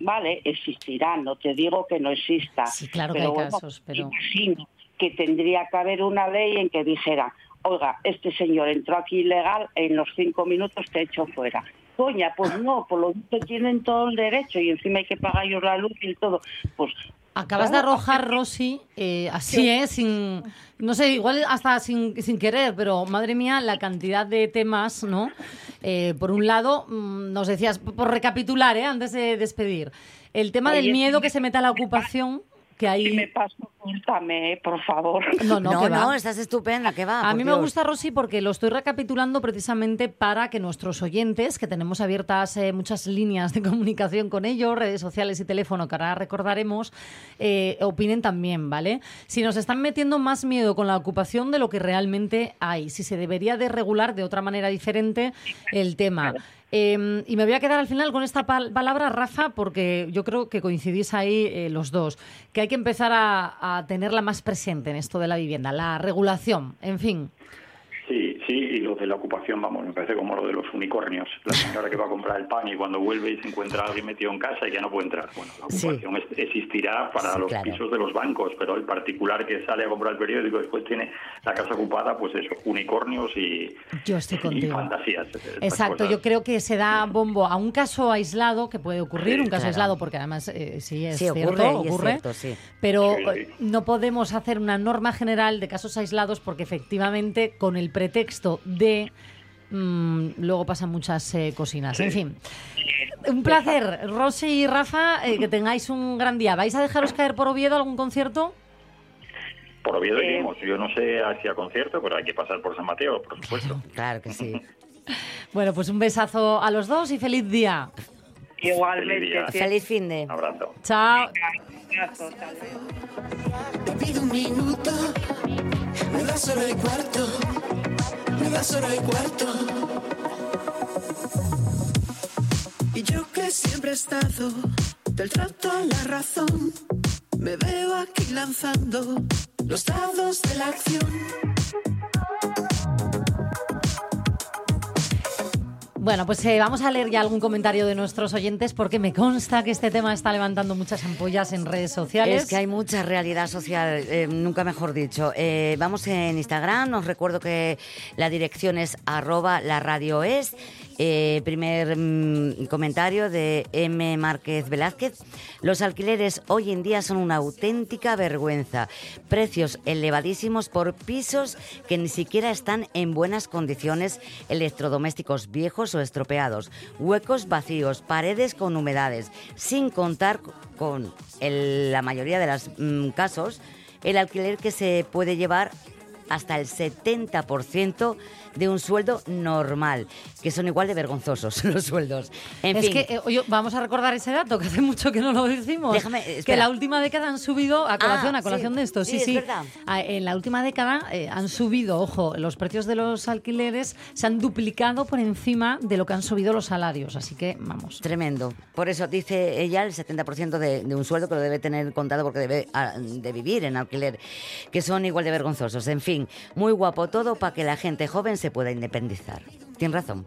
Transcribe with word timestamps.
vale, 0.00 0.40
existirá, 0.44 1.16
no 1.16 1.36
te 1.36 1.54
digo 1.54 1.86
que 1.88 2.00
no 2.00 2.10
exista. 2.10 2.66
Sí, 2.66 2.88
claro 2.88 3.12
que 3.14 3.20
pero 3.20 3.30
hay 3.30 3.34
bueno, 3.36 3.50
casos, 3.50 3.82
pero- 3.86 4.02
imagino 4.02 4.68
que 4.98 5.10
tendría 5.10 5.66
que 5.70 5.76
haber 5.78 6.02
una 6.02 6.28
ley 6.28 6.56
en 6.56 6.68
que 6.68 6.84
dijera, 6.84 7.32
oiga, 7.62 7.98
este 8.04 8.32
señor 8.36 8.68
entró 8.68 8.98
aquí 8.98 9.20
ilegal, 9.20 9.68
en 9.74 9.96
los 9.96 10.08
cinco 10.14 10.44
minutos 10.44 10.84
te 10.90 11.02
echo 11.02 11.24
fuera. 11.26 11.64
Coña, 12.00 12.32
pues 12.34 12.58
no, 12.58 12.86
por 12.88 12.98
lo 12.98 13.12
visto 13.12 13.38
tienen 13.40 13.82
todo 13.82 14.08
el 14.08 14.16
derecho 14.16 14.58
y 14.58 14.70
encima 14.70 15.00
hay 15.00 15.04
que 15.04 15.18
pagar 15.18 15.44
ellos 15.44 15.62
la 15.62 15.76
luz 15.76 15.92
y 16.00 16.14
todo. 16.14 16.40
Pues 16.74 16.94
Acabas 17.34 17.70
de 17.70 17.76
arrojar, 17.76 18.26
Rosy, 18.26 18.80
eh, 18.96 19.28
así, 19.30 19.68
¿eh? 19.68 19.86
Sin, 19.86 20.42
no 20.78 20.94
sé, 20.94 21.12
igual 21.12 21.44
hasta 21.46 21.78
sin, 21.78 22.20
sin 22.22 22.38
querer, 22.38 22.74
pero 22.74 23.04
madre 23.04 23.34
mía, 23.34 23.60
la 23.60 23.78
cantidad 23.78 24.24
de 24.24 24.48
temas, 24.48 25.04
¿no? 25.04 25.30
Eh, 25.82 26.14
por 26.18 26.30
un 26.30 26.46
lado, 26.46 26.86
mm, 26.88 27.34
nos 27.34 27.46
decías, 27.48 27.78
por 27.78 28.10
recapitular, 28.10 28.78
¿eh? 28.78 28.86
Antes 28.86 29.12
de 29.12 29.36
despedir, 29.36 29.92
el 30.32 30.52
tema 30.52 30.72
del 30.72 30.90
miedo 30.90 31.20
que 31.20 31.28
se 31.28 31.40
mete 31.40 31.58
a 31.58 31.60
la 31.60 31.70
ocupación, 31.70 32.42
que 32.80 32.86
si 33.10 33.14
me 33.14 33.22
hay... 33.22 33.26
paso, 33.28 33.70
córtame, 33.78 34.58
por 34.64 34.82
favor. 34.84 35.22
No, 35.44 35.60
no, 35.60 35.72
No, 35.72 35.82
que 35.82 35.90
no, 35.90 36.06
va. 36.08 36.16
estás 36.16 36.38
estupenda, 36.38 36.92
que 36.92 37.04
va. 37.04 37.28
A 37.28 37.34
mí 37.34 37.44
me 37.44 37.52
gusta, 37.54 37.82
Rosy, 37.82 38.10
porque 38.10 38.40
lo 38.40 38.50
estoy 38.50 38.70
recapitulando 38.70 39.40
precisamente 39.40 40.08
para 40.08 40.48
que 40.48 40.60
nuestros 40.60 41.02
oyentes, 41.02 41.58
que 41.58 41.66
tenemos 41.66 42.00
abiertas 42.00 42.56
eh, 42.56 42.72
muchas 42.72 43.06
líneas 43.06 43.52
de 43.52 43.62
comunicación 43.70 44.30
con 44.30 44.44
ellos, 44.44 44.76
redes 44.76 45.00
sociales 45.00 45.38
y 45.40 45.44
teléfono, 45.44 45.88
que 45.88 45.94
ahora 45.96 46.14
recordaremos, 46.14 46.92
eh, 47.38 47.76
opinen 47.82 48.22
también, 48.22 48.70
¿vale? 48.70 49.00
Si 49.26 49.42
nos 49.42 49.56
están 49.56 49.82
metiendo 49.82 50.18
más 50.18 50.44
miedo 50.44 50.74
con 50.74 50.86
la 50.86 50.96
ocupación 50.96 51.50
de 51.50 51.58
lo 51.58 51.68
que 51.68 51.78
realmente 51.78 52.54
hay, 52.60 52.88
si 52.88 53.02
se 53.02 53.16
debería 53.16 53.58
de 53.58 53.68
regular 53.68 54.14
de 54.14 54.24
otra 54.24 54.40
manera 54.40 54.68
diferente 54.68 55.32
el 55.72 55.96
tema. 55.96 56.34
Eh, 56.72 57.24
y 57.26 57.36
me 57.36 57.44
voy 57.44 57.54
a 57.54 57.60
quedar 57.60 57.78
al 57.80 57.86
final 57.88 58.12
con 58.12 58.22
esta 58.22 58.46
pal- 58.46 58.72
palabra, 58.72 59.08
Rafa, 59.08 59.50
porque 59.50 60.08
yo 60.12 60.22
creo 60.24 60.48
que 60.48 60.60
coincidís 60.60 61.14
ahí 61.14 61.46
eh, 61.52 61.68
los 61.70 61.90
dos, 61.90 62.18
que 62.52 62.60
hay 62.60 62.68
que 62.68 62.74
empezar 62.76 63.10
a 63.12 63.84
tenerla 63.88 64.22
más 64.22 64.40
presente 64.42 64.90
en 64.90 64.96
esto 64.96 65.18
de 65.18 65.28
la 65.28 65.36
vivienda, 65.36 65.72
la 65.72 65.98
regulación, 65.98 66.76
en 66.80 66.98
fin. 66.98 67.30
Sí, 68.50 68.58
sí, 68.58 68.76
y 68.76 68.80
lo 68.80 68.94
de 68.96 69.06
la 69.06 69.14
ocupación, 69.14 69.60
vamos, 69.62 69.84
me 69.86 69.92
parece 69.92 70.14
como 70.14 70.34
lo 70.34 70.46
de 70.46 70.52
los 70.52 70.64
unicornios. 70.74 71.28
La 71.44 71.52
señora 71.54 71.88
que 71.88 71.96
va 71.96 72.06
a 72.06 72.08
comprar 72.08 72.40
el 72.40 72.46
pan 72.48 72.66
y 72.68 72.74
cuando 72.76 72.98
vuelve 72.98 73.30
y 73.30 73.36
se 73.40 73.48
encuentra 73.48 73.82
a 73.82 73.86
alguien 73.86 74.06
metido 74.06 74.32
en 74.32 74.38
casa 74.38 74.66
y 74.66 74.72
ya 74.72 74.80
no 74.80 74.90
puede 74.90 75.04
entrar. 75.06 75.28
Bueno, 75.36 75.52
la 75.60 75.66
Sí. 75.68 75.86
ocupación 75.86 76.16
es- 76.16 76.38
existirá 76.38 77.10
para 77.12 77.34
Sí, 77.34 77.38
los 77.38 77.48
claro. 77.48 77.62
pisos 77.70 77.90
de 77.90 77.98
los 77.98 78.12
bancos, 78.12 78.52
pero 78.58 78.74
el 78.76 78.82
particular 78.84 79.46
que 79.46 79.64
sale 79.66 79.84
a 79.84 79.88
comprar 79.88 80.12
el 80.14 80.18
periódico 80.18 80.56
y 80.58 80.60
después 80.62 80.84
tiene 80.84 81.12
la 81.44 81.54
casa 81.54 81.74
ocupada, 81.74 82.18
pues 82.18 82.34
eso, 82.34 82.54
unicornios 82.64 83.30
y, 83.36 83.68
Yo 84.04 84.16
estoy 84.16 84.38
y 84.38 84.40
contigo. 84.40 84.74
fantasías. 84.74 85.28
Exacto, 85.60 85.98
cosas. 85.98 86.10
yo 86.10 86.20
creo 86.20 86.42
que 86.42 86.58
se 86.60 86.76
da 86.76 87.06
bombo 87.06 87.46
a 87.46 87.54
un 87.56 87.70
caso 87.72 88.10
aislado 88.10 88.68
que 88.68 88.78
puede 88.78 89.00
ocurrir, 89.00 89.34
Sí, 89.36 89.40
un 89.40 89.46
caso 89.46 89.60
claro. 89.62 89.68
aislado, 89.68 89.98
porque 89.98 90.16
además 90.16 90.48
eh, 90.48 90.80
sí 90.80 91.06
es 91.06 91.18
Sí, 91.18 91.28
cierto, 91.32 91.50
ocurre, 91.52 91.64
y 91.84 91.86
es 91.86 91.92
ocurre, 91.94 92.10
cierto, 92.12 92.32
sí. 92.34 92.56
pero 92.80 93.14
Sí, 93.16 93.22
sí. 93.34 93.40
eh, 93.42 93.48
no 93.60 93.84
podemos 93.84 94.32
hacer 94.34 94.58
una 94.58 94.78
norma 94.78 95.12
general 95.12 95.60
de 95.60 95.68
casos 95.68 95.96
aislados 95.96 96.40
porque 96.40 96.62
efectivamente 96.62 97.54
con 97.58 97.76
el 97.76 97.90
pretexto 97.90 98.39
de 98.64 99.10
mm, 99.70 100.28
luego 100.38 100.66
pasan 100.66 100.90
muchas 100.90 101.34
eh, 101.34 101.52
cocinas. 101.56 101.98
En 102.00 102.12
fin, 102.12 102.36
un 103.26 103.42
placer, 103.42 104.08
Rosy 104.08 104.62
y 104.62 104.66
Rafa, 104.66 105.26
eh, 105.26 105.38
que 105.38 105.48
tengáis 105.48 105.90
un 105.90 106.18
gran 106.18 106.38
día. 106.38 106.56
¿Vais 106.56 106.74
a 106.74 106.80
dejaros 106.82 107.12
caer 107.12 107.34
por 107.34 107.48
Oviedo 107.48 107.76
algún 107.76 107.96
concierto? 107.96 108.54
Por 109.82 109.96
Oviedo 109.96 110.18
Eh, 110.20 110.26
iremos. 110.26 110.56
Yo 110.66 110.76
no 110.76 110.88
sé 110.94 111.20
hacia 111.22 111.54
concierto, 111.54 112.02
pero 112.02 112.16
hay 112.16 112.24
que 112.24 112.34
pasar 112.34 112.60
por 112.60 112.74
San 112.76 112.84
Mateo, 112.86 113.22
por 113.22 113.42
supuesto. 113.42 113.82
Claro 113.94 114.20
que 114.20 114.32
sí. 114.32 114.60
Bueno, 115.52 115.72
pues 115.74 115.88
un 115.88 115.98
besazo 115.98 116.62
a 116.62 116.70
los 116.70 116.86
dos 116.86 117.10
y 117.10 117.18
feliz 117.18 117.48
día. 117.48 117.90
Igualmente. 118.62 119.14
Feliz 119.14 119.30
día. 119.30 119.46
sí. 119.50 119.58
Feliz 119.58 119.84
fin 119.86 120.08
de. 120.08 120.24
Un 120.24 120.30
abrazo. 120.30 120.74
Chao. 120.82 121.30
Te 123.84 123.92
pido 123.92 124.22
un 124.22 124.30
minuto, 124.30 124.90
me 126.12 126.22
das 126.22 126.48
hora 126.48 126.68
y 126.70 126.74
cuarto, 126.74 127.26
me 128.40 128.50
das 128.50 128.72
hora 128.74 128.94
y 128.94 128.98
cuarto. 128.98 129.46
Y 132.94 133.02
yo 133.02 133.30
que 133.32 133.50
siempre 133.50 133.90
he 133.90 133.94
estado 133.94 134.52
del 135.10 135.30
trato 135.30 135.70
a 135.70 135.84
la 135.84 136.04
razón, 136.04 136.72
me 137.38 137.56
veo 137.56 137.94
aquí 137.94 138.26
lanzando 138.32 139.22
los 139.66 139.84
dados 139.84 140.42
de 140.42 140.54
la 140.56 140.66
acción. 140.68 141.10
Bueno, 146.02 146.24
pues 146.24 146.42
eh, 146.46 146.58
vamos 146.58 146.80
a 146.80 146.90
leer 146.90 147.10
ya 147.10 147.20
algún 147.20 147.40
comentario 147.40 147.84
de 147.84 147.94
nuestros 147.94 148.32
oyentes 148.32 148.72
porque 148.72 148.98
me 148.98 149.12
consta 149.12 149.62
que 149.62 149.70
este 149.70 149.90
tema 149.90 150.14
está 150.14 150.32
levantando 150.32 150.74
muchas 150.74 151.04
ampollas 151.04 151.52
en 151.52 151.66
redes 151.66 151.92
sociales. 151.92 152.44
Es 152.44 152.48
que 152.48 152.56
hay 152.56 152.66
mucha 152.66 153.02
realidad 153.02 153.48
social, 153.48 154.02
eh, 154.08 154.26
nunca 154.26 154.64
mejor 154.64 154.94
dicho. 154.94 155.34
Eh, 155.36 155.76
vamos 155.78 156.06
en 156.06 156.38
Instagram, 156.38 156.94
os 156.94 157.04
recuerdo 157.04 157.38
que 157.38 157.78
la 158.16 158.30
dirección 158.30 158.78
es 158.78 158.96
arroba 159.04 159.60
la 159.60 159.78
radio 159.78 160.22
es. 160.22 160.56
Eh, 161.02 161.40
primer 161.46 161.96
mm, 161.96 162.66
comentario 162.66 163.30
de 163.30 163.66
M. 163.72 164.18
Márquez 164.18 164.68
Velázquez. 164.68 165.14
Los 165.62 165.80
alquileres 165.80 166.42
hoy 166.46 166.72
en 166.72 166.82
día 166.82 167.00
son 167.00 167.16
una 167.16 167.36
auténtica 167.36 168.16
vergüenza. 168.16 168.86
Precios 169.30 169.78
elevadísimos 169.86 170.68
por 170.68 170.92
pisos 170.92 171.56
que 171.88 171.96
ni 171.96 172.08
siquiera 172.08 172.50
están 172.50 172.86
en 172.92 173.14
buenas 173.14 173.48
condiciones, 173.48 174.20
electrodomésticos 174.50 175.50
viejos 175.50 175.94
o 175.94 176.00
estropeados, 176.02 176.70
huecos 176.98 177.48
vacíos, 177.48 178.02
paredes 178.06 178.54
con 178.54 178.76
humedades, 178.76 179.30
sin 179.54 179.88
contar 179.88 180.40
con 180.76 181.14
el- 181.40 181.92
la 181.92 182.02
mayoría 182.02 182.38
de 182.38 182.46
los 182.46 182.68
casos 183.14 183.62
el 184.04 184.18
alquiler 184.18 184.58
que 184.58 184.70
se 184.70 185.06
puede 185.10 185.36
llevar 185.38 185.70
hasta 186.30 186.58
el 186.58 186.66
70% 186.66 188.16
de 188.56 188.68
un 188.68 188.78
sueldo 188.78 189.20
normal, 189.26 190.06
que 190.42 190.50
son 190.50 190.66
igual 190.66 190.88
de 190.88 190.94
vergonzosos 190.94 191.62
los 191.64 191.84
sueldos. 191.84 192.32
En 192.62 192.76
es 192.76 192.86
fin, 192.86 192.92
que, 192.94 193.14
eh, 193.14 193.20
oye, 193.24 193.42
vamos 193.48 193.74
a 193.74 193.80
recordar 193.80 194.14
ese 194.14 194.32
dato, 194.32 194.58
que 194.58 194.66
hace 194.66 194.80
mucho 194.80 195.12
que 195.12 195.20
no 195.20 195.32
lo 195.32 195.44
decimos. 195.44 195.92
Déjame, 195.92 196.24
que 196.44 196.56
la 196.56 196.68
última 196.70 197.02
década 197.02 197.28
han 197.28 197.38
subido, 197.38 197.86
a 197.86 197.98
colación, 197.98 198.34
Ah, 198.34 198.38
a 198.38 198.42
colación 198.42 198.72
sí, 198.72 198.76
de 198.78 198.82
esto, 198.82 199.04
sí, 199.04 199.10
sí, 199.12 199.16
es 199.18 199.24
sí. 199.24 199.34
verdad. 199.34 199.64
Ah, 199.86 200.00
En 200.00 200.24
la 200.24 200.34
última 200.36 200.62
década 200.62 201.02
eh, 201.12 201.28
han 201.30 201.48
subido, 201.48 202.00
ojo, 202.00 202.34
los 202.36 202.56
precios 202.56 202.86
de 202.86 202.94
los 202.94 203.28
alquileres 203.28 203.96
se 204.14 204.26
han 204.26 204.38
duplicado 204.38 205.04
por 205.04 205.18
encima 205.18 205.78
de 205.82 205.96
lo 205.96 206.06
que 206.06 206.12
han 206.14 206.22
subido 206.22 206.52
los 206.52 206.66
salarios. 206.66 207.16
Así 207.16 207.34
que, 207.34 207.56
vamos. 207.60 208.00
Tremendo. 208.00 208.52
Por 208.74 208.88
eso 208.88 209.06
dice 209.08 209.60
ella 209.60 209.84
el 209.84 209.92
70% 209.92 210.58
de, 210.58 210.84
de 210.84 210.94
un 210.94 211.04
sueldo 211.04 211.28
que 211.28 211.34
lo 211.34 211.40
debe 211.40 211.58
tener 211.58 211.92
contado 211.92 212.22
porque 212.22 212.38
debe 212.38 212.68
ah, 212.72 212.94
de 212.98 213.32
vivir 213.32 213.64
en 213.64 213.76
alquiler, 213.76 214.18
que 214.70 214.80
son 214.80 215.04
igual 215.04 215.24
de 215.24 215.30
vergonzosos. 215.32 215.86
En 215.88 216.00
fin, 216.00 216.19
muy 216.54 216.72
guapo 216.72 217.08
todo 217.08 217.34
para 217.36 217.54
que 217.54 217.64
la 217.64 217.76
gente 217.76 218.06
joven 218.08 218.36
se 218.36 218.50
pueda 218.50 218.70
independizar. 218.70 219.42
Tienes 219.76 219.94
razón. 219.94 220.26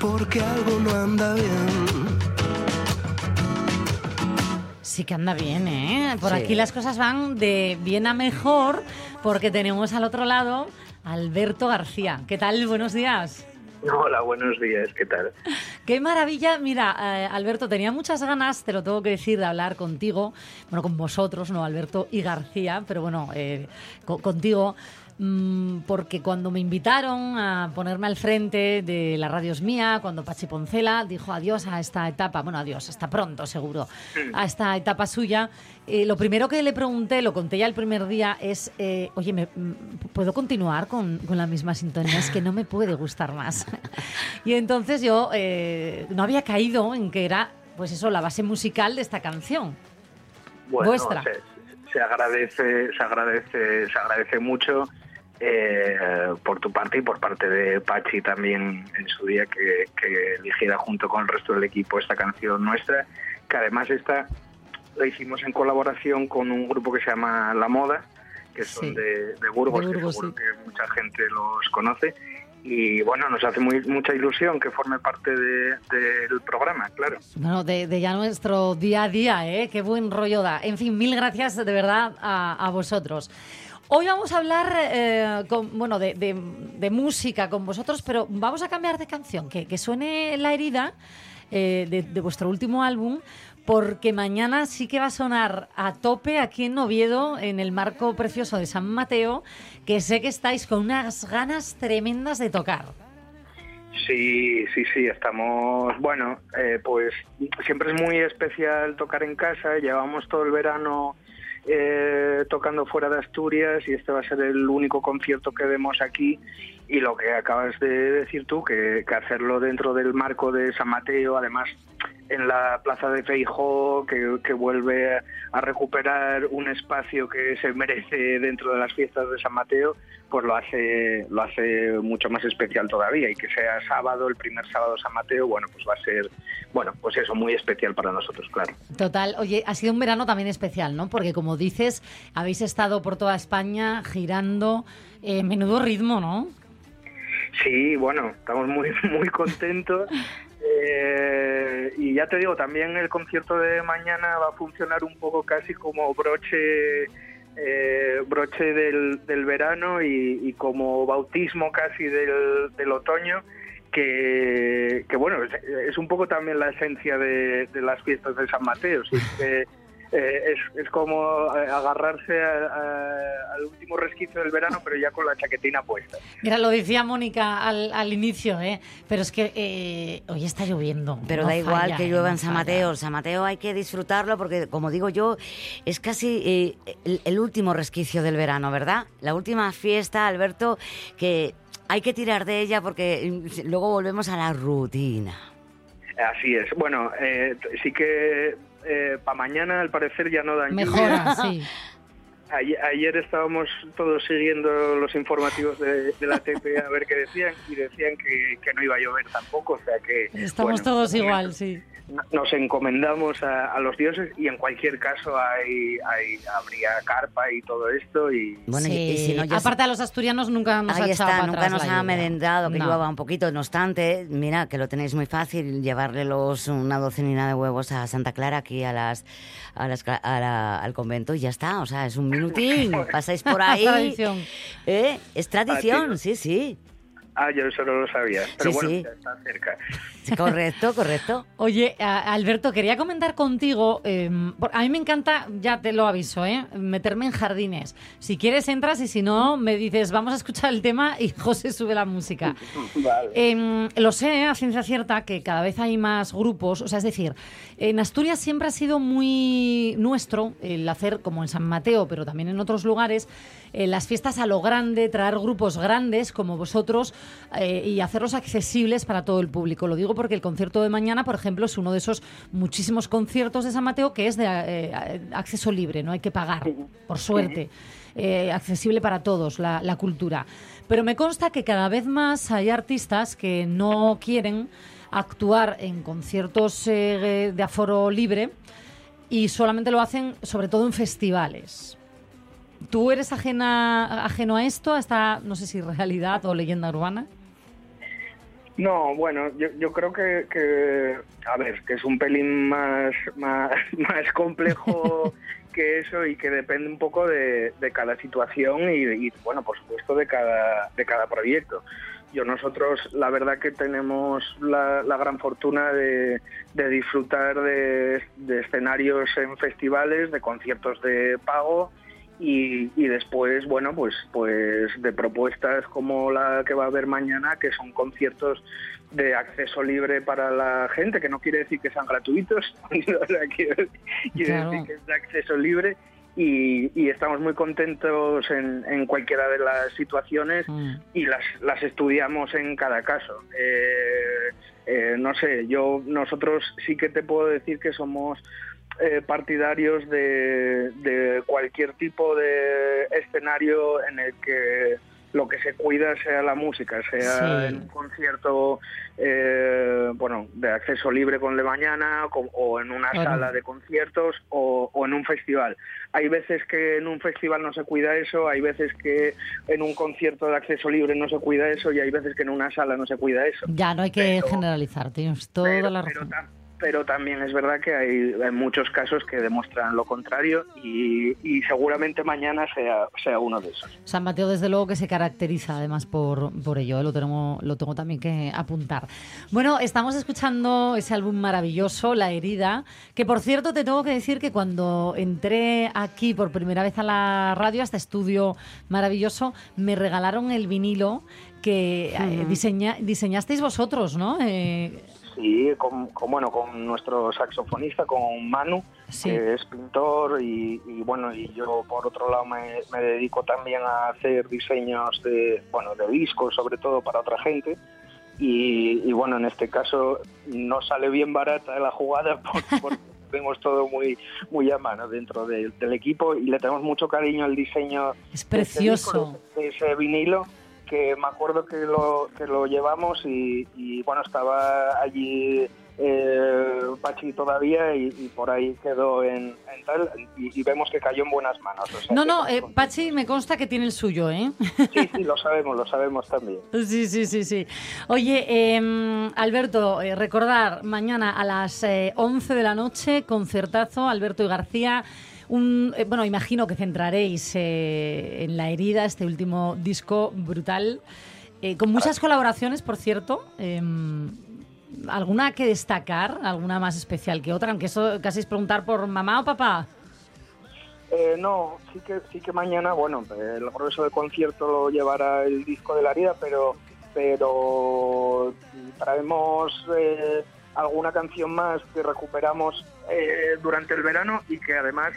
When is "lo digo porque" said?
269.86-270.34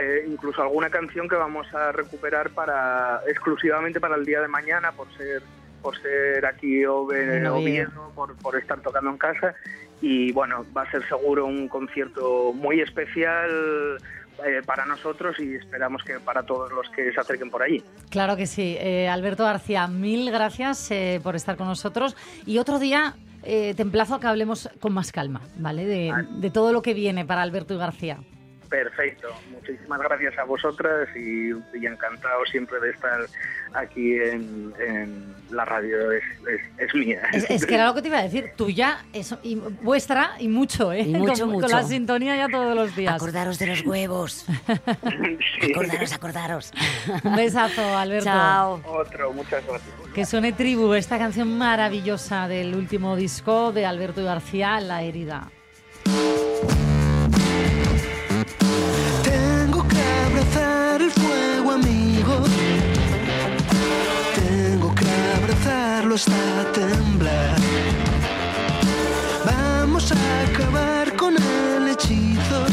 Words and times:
eh, 0.00 0.24
incluso 0.28 0.62
alguna 0.62 0.90
canción 0.90 1.28
que 1.28 1.36
vamos 1.36 1.66
a 1.74 1.92
recuperar 1.92 2.50
para 2.50 3.20
exclusivamente 3.28 4.00
para 4.00 4.16
el 4.16 4.24
día 4.24 4.40
de 4.40 4.48
mañana 4.48 4.92
por 4.92 5.12
ser 5.16 5.42
por 5.82 6.00
ser 6.00 6.46
aquí 6.46 6.84
Oviedo. 6.84 7.56
Oviedo, 7.56 8.12
por, 8.14 8.36
por 8.36 8.56
estar 8.56 8.80
tocando 8.80 9.10
en 9.10 9.18
casa 9.18 9.54
y 10.00 10.32
bueno 10.32 10.64
va 10.76 10.82
a 10.82 10.90
ser 10.90 11.06
seguro 11.08 11.46
un 11.46 11.68
concierto 11.68 12.52
muy 12.52 12.80
especial 12.80 13.98
eh, 14.44 14.62
para 14.64 14.86
nosotros 14.86 15.38
y 15.38 15.54
esperamos 15.54 16.02
que 16.04 16.18
para 16.18 16.42
todos 16.44 16.72
los 16.72 16.88
que 16.90 17.12
se 17.12 17.20
acerquen 17.20 17.50
por 17.50 17.62
allí. 17.62 17.82
Claro 18.10 18.36
que 18.36 18.46
sí. 18.46 18.76
Eh, 18.80 19.08
Alberto 19.08 19.44
García, 19.44 19.86
mil 19.86 20.30
gracias 20.30 20.90
eh, 20.90 21.20
por 21.22 21.36
estar 21.36 21.56
con 21.56 21.66
nosotros. 21.66 22.16
Y 22.46 22.58
otro 22.58 22.78
día 22.78 23.14
eh, 23.44 23.74
te 23.74 23.82
emplazo 23.82 24.14
a 24.14 24.20
que 24.20 24.26
hablemos 24.26 24.68
con 24.80 24.94
más 24.94 25.12
calma, 25.12 25.42
¿vale? 25.56 25.84
De, 25.84 26.12
de 26.38 26.50
todo 26.50 26.72
lo 26.72 26.82
que 26.82 26.94
viene 26.94 27.24
para 27.24 27.42
Alberto 27.42 27.74
y 27.74 27.76
García. 27.76 28.18
Perfecto, 28.72 29.28
muchísimas 29.50 30.00
gracias 30.00 30.38
a 30.38 30.44
vosotras 30.44 31.06
y, 31.14 31.50
y 31.50 31.86
encantado 31.86 32.42
siempre 32.50 32.80
de 32.80 32.88
estar 32.90 33.20
aquí 33.74 34.14
en, 34.18 34.72
en 34.80 35.34
la 35.50 35.66
radio, 35.66 36.10
es, 36.10 36.22
es- 36.50 36.78
es 36.88 36.94
mía. 36.94 37.20
Es, 37.34 37.50
es 37.50 37.66
que 37.66 37.74
era 37.74 37.84
lo 37.84 37.94
que 37.94 38.00
te 38.00 38.08
iba 38.08 38.16
a 38.18 38.22
decir, 38.22 38.52
tuya 38.56 39.04
es, 39.12 39.34
y 39.42 39.56
vuestra 39.56 40.36
y 40.38 40.48
mucho, 40.48 40.90
¿eh? 40.90 41.00
Y 41.02 41.12
mucho, 41.12 41.44
con, 41.44 41.52
con 41.52 41.60
mucho. 41.60 41.68
la 41.68 41.82
sintonía 41.82 42.34
ya 42.34 42.48
todos 42.48 42.74
los 42.74 42.96
días. 42.96 43.14
Acordaros 43.14 43.58
de 43.58 43.66
los 43.66 43.82
huevos. 43.84 44.46
Sí. 45.60 45.70
Acordaros, 45.72 46.12
acordaros. 46.12 46.72
Un 47.24 47.36
besazo, 47.36 47.96
Alberto. 47.96 48.24
Chao. 48.24 48.80
Otro, 48.86 49.32
muchas 49.34 49.64
gracias. 49.66 49.90
Que 50.14 50.24
suene 50.24 50.52
tribu, 50.54 50.94
esta 50.94 51.18
canción 51.18 51.56
maravillosa 51.58 52.48
del 52.48 52.74
último 52.74 53.16
disco 53.16 53.70
de 53.72 53.84
Alberto 53.84 54.24
García, 54.24 54.80
La 54.80 55.02
herida. 55.02 55.50
El 60.56 61.10
fuego, 61.10 61.72
amigo. 61.72 62.42
Tengo 64.34 64.94
que 64.94 65.06
abrazarlo 65.36 66.14
hasta 66.14 66.72
temblar. 66.72 67.56
Vamos 69.44 70.12
a 70.12 70.42
acabar 70.42 71.16
con 71.16 71.34
el 71.36 71.88
hechizo. 71.88 72.66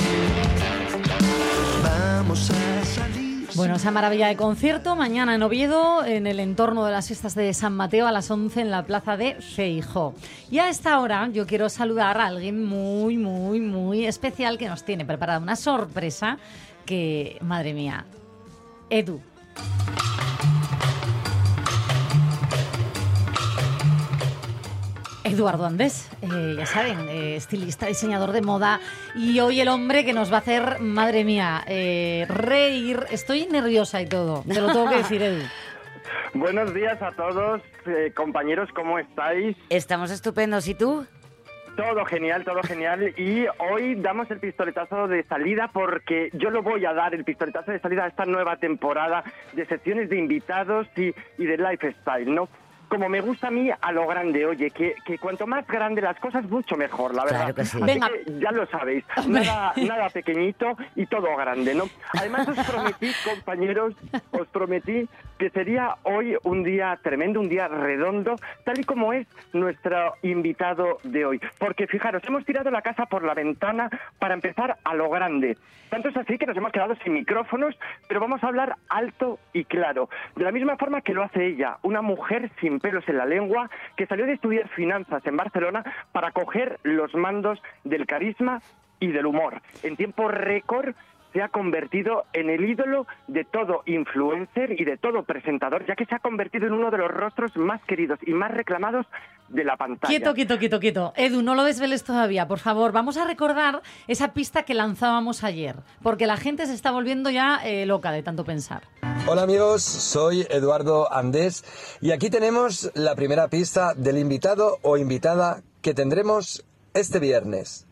Vamos 1.84 2.51
a 2.51 2.86
salir. 2.86 3.47
Bueno, 3.55 3.75
esa 3.75 3.91
maravilla 3.91 4.27
de 4.27 4.36
concierto 4.36 4.95
mañana 4.95 5.36
en 5.36 5.43
Oviedo, 5.43 6.05
en 6.05 6.27
el 6.27 6.39
entorno 6.39 6.86
de 6.86 6.91
las 6.91 7.07
fiestas 7.07 7.36
de 7.36 7.53
San 7.53 7.73
Mateo 7.73 8.07
a 8.07 8.11
las 8.11 8.30
11 8.30 8.61
en 8.61 8.71
la 8.71 8.84
plaza 8.84 9.17
de 9.17 9.36
Feijó. 9.36 10.13
Y 10.51 10.59
a 10.59 10.69
esta 10.69 10.99
hora 10.99 11.30
yo 11.32 11.45
quiero 11.45 11.69
saludar 11.69 12.19
a 12.19 12.27
alguien 12.27 12.65
muy, 12.65 13.17
muy, 13.17 13.59
muy 13.59 14.05
especial 14.05 14.57
que 14.57 14.69
nos 14.69 14.84
tiene 14.84 15.05
preparada 15.05 15.39
una 15.39 15.55
sorpresa 15.55 16.38
que, 16.89 17.37
madre 17.41 17.75
mía, 17.75 18.03
Edu. 18.89 19.21
Eduardo 25.23 25.67
Andés, 25.67 26.09
eh, 26.23 26.55
ya 26.57 26.65
saben, 26.65 27.07
eh, 27.07 27.35
estilista, 27.35 27.85
diseñador 27.85 28.31
de 28.31 28.41
moda 28.41 28.79
y 29.13 29.39
hoy 29.39 29.61
el 29.61 29.67
hombre 29.67 30.03
que 30.03 30.13
nos 30.13 30.31
va 30.31 30.37
a 30.37 30.39
hacer, 30.39 30.79
madre 30.79 31.23
mía, 31.23 31.63
eh, 31.67 32.25
reír. 32.27 33.05
Estoy 33.11 33.45
nerviosa 33.45 34.01
y 34.01 34.07
todo, 34.07 34.43
te 34.47 34.59
lo 34.59 34.71
tengo 34.73 34.89
que 34.89 34.97
decir, 34.97 35.21
Edu. 35.21 35.43
Buenos 36.33 36.73
días 36.73 36.99
a 37.03 37.11
todos, 37.11 37.61
eh, 37.85 38.11
compañeros, 38.15 38.67
¿cómo 38.73 38.97
estáis? 38.97 39.55
Estamos 39.69 40.09
estupendos, 40.09 40.67
¿y 40.67 40.73
tú? 40.73 41.05
Todo 41.80 42.03
genial, 42.03 42.43
todo 42.43 42.61
genial. 42.61 43.13
Y 43.17 43.45
hoy 43.57 43.95
damos 43.95 44.30
el 44.32 44.39
pistoletazo 44.39 45.07
de 45.07 45.23
salida 45.23 45.69
porque 45.71 46.30
yo 46.34 46.49
lo 46.49 46.61
voy 46.61 46.86
a 46.86 46.93
dar, 46.93 47.15
el 47.15 47.23
pistoletazo 47.23 47.71
de 47.71 47.80
salida 47.80 48.03
a 48.03 48.07
esta 48.07 48.25
nueva 48.25 48.57
temporada 48.57 49.23
de 49.53 49.65
secciones 49.65 50.09
de 50.09 50.17
invitados 50.17 50.88
y, 50.97 51.13
y 51.38 51.45
de 51.45 51.57
lifestyle, 51.57 52.36
¿no? 52.36 52.49
Como 52.89 53.07
me 53.07 53.21
gusta 53.21 53.47
a 53.47 53.51
mí, 53.51 53.69
a 53.69 53.91
lo 53.93 54.05
grande, 54.07 54.45
oye, 54.45 54.71
que, 54.71 54.95
que 55.05 55.17
cuanto 55.19 55.47
más 55.47 55.65
grande 55.67 56.01
las 56.01 56.19
cosas, 56.19 56.43
mucho 56.49 56.75
mejor, 56.75 57.15
la 57.15 57.23
verdad. 57.23 57.39
Claro 57.39 57.55
que 57.55 57.63
sí. 57.63 57.77
Así 57.77 57.86
Venga. 57.86 58.09
que 58.09 58.39
ya 58.39 58.51
lo 58.51 58.65
sabéis, 58.65 59.05
nada, 59.27 59.71
nada 59.77 60.09
pequeñito 60.09 60.75
y 60.95 61.05
todo 61.05 61.34
grande, 61.38 61.75
¿no? 61.75 61.86
Además 62.19 62.45
os 62.45 62.57
prometí, 62.67 63.09
compañeros, 63.23 63.93
os 64.32 64.47
prometí 64.47 65.07
que 65.39 65.49
sería 65.49 65.95
hoy 66.03 66.35
un 66.43 66.63
día 66.63 66.99
tremendo, 67.01 67.39
un 67.39 67.49
día 67.49 67.67
redondo, 67.67 68.35
tal 68.65 68.79
y 68.79 68.83
como 68.83 69.13
es 69.13 69.25
nuestro 69.53 70.13
invitado 70.21 70.99
de 71.03 71.25
hoy. 71.25 71.41
Porque 71.57 71.87
fijaros, 71.87 72.21
hemos 72.27 72.45
tirado 72.45 72.69
la 72.69 72.81
casa 72.81 73.05
por 73.05 73.23
la 73.23 73.33
ventana 73.33 73.89
para 74.19 74.33
empezar 74.33 74.77
a 74.83 74.93
lo 74.93 75.09
grande. 75.09 75.57
Tanto 75.89 76.09
es 76.09 76.17
así 76.17 76.37
que 76.37 76.45
nos 76.45 76.57
hemos 76.57 76.71
quedado 76.71 76.95
sin 77.03 77.13
micrófonos, 77.13 77.75
pero 78.07 78.19
vamos 78.19 78.43
a 78.43 78.47
hablar 78.47 78.75
alto 78.89 79.39
y 79.53 79.63
claro. 79.63 80.09
De 80.35 80.43
la 80.43 80.51
misma 80.51 80.75
forma 80.75 81.01
que 81.01 81.13
lo 81.13 81.23
hace 81.23 81.47
ella, 81.47 81.77
una 81.81 82.01
mujer 82.01 82.51
sin 82.59 82.79
pelos 82.79 83.07
en 83.07 83.17
la 83.17 83.25
lengua, 83.25 83.69
que 83.95 84.05
salió 84.05 84.25
de 84.25 84.33
estudiar 84.33 84.67
finanzas 84.67 85.25
en 85.25 85.37
Barcelona 85.37 85.83
para 86.11 86.31
coger 86.31 86.79
los 86.83 87.15
mandos 87.15 87.59
del 87.85 88.05
carisma 88.05 88.61
y 88.99 89.07
del 89.07 89.25
humor. 89.25 89.61
En 89.83 89.95
tiempo 89.95 90.27
récord 90.27 90.93
se 91.34 91.41
ha 91.41 91.49
convertido 91.49 92.25
en 92.34 92.49
el 92.49 92.65
ídolo 92.65 93.05
de 93.27 93.45
todo 93.45 93.84
influencer 93.86 94.80
y 94.80 94.86
de 94.86 94.97
todo 94.97 95.23
presentador, 95.23 95.86
ya 95.86 95.95
que 95.95 96.05
se 96.05 96.15
ha 96.15 96.19
convertido 96.19 96.67
en 96.67 96.73
uno 96.73 96.91
de 96.91 96.97
los 96.97 97.11
rostros 97.11 97.55
más 97.55 97.82
queridos 97.84 98.19
y 98.25 98.34
más 98.34 98.51
reclamados 98.51 99.05
de 99.47 99.63
la 99.63 99.77
pantalla. 99.77 100.09
Quieto, 100.09 100.34
quieto, 100.34 100.57
quieto, 100.57 100.80
quieto. 100.80 101.13
Edu, 101.15 101.41
no 101.41 101.55
lo 101.55 101.63
desveles 101.63 102.03
todavía, 102.03 102.47
por 102.47 102.59
favor. 102.59 102.91
Vamos 102.91 103.17
a 103.17 103.25
recordar 103.25 103.82
esa 104.07 104.34
pista 104.34 104.63
que 104.63 104.73
lanzábamos 104.73 105.43
ayer, 105.43 105.75
porque 106.01 106.27
la 106.27 106.38
gente 106.38 106.65
se 106.65 106.73
está 106.73 106.91
volviendo 106.91 107.30
ya 107.30 107.59
eh, 107.63 107.86
loca 107.86 108.11
de 108.11 108.23
tanto 108.23 108.43
pensar. 108.43 108.84
Hola 109.27 109.43
amigos, 109.43 109.84
soy 109.84 110.47
Eduardo 110.49 111.11
Andés 111.11 111.97
y 112.01 112.11
aquí 112.11 112.30
tenemos 112.30 112.91
la 112.95 113.15
primera 113.15 113.47
pista 113.47 113.93
del 113.93 114.17
invitado 114.17 114.77
o 114.82 114.97
invitada 114.97 115.61
que 115.82 115.93
tendremos 115.93 116.65
este 116.93 117.19
viernes. 117.19 117.88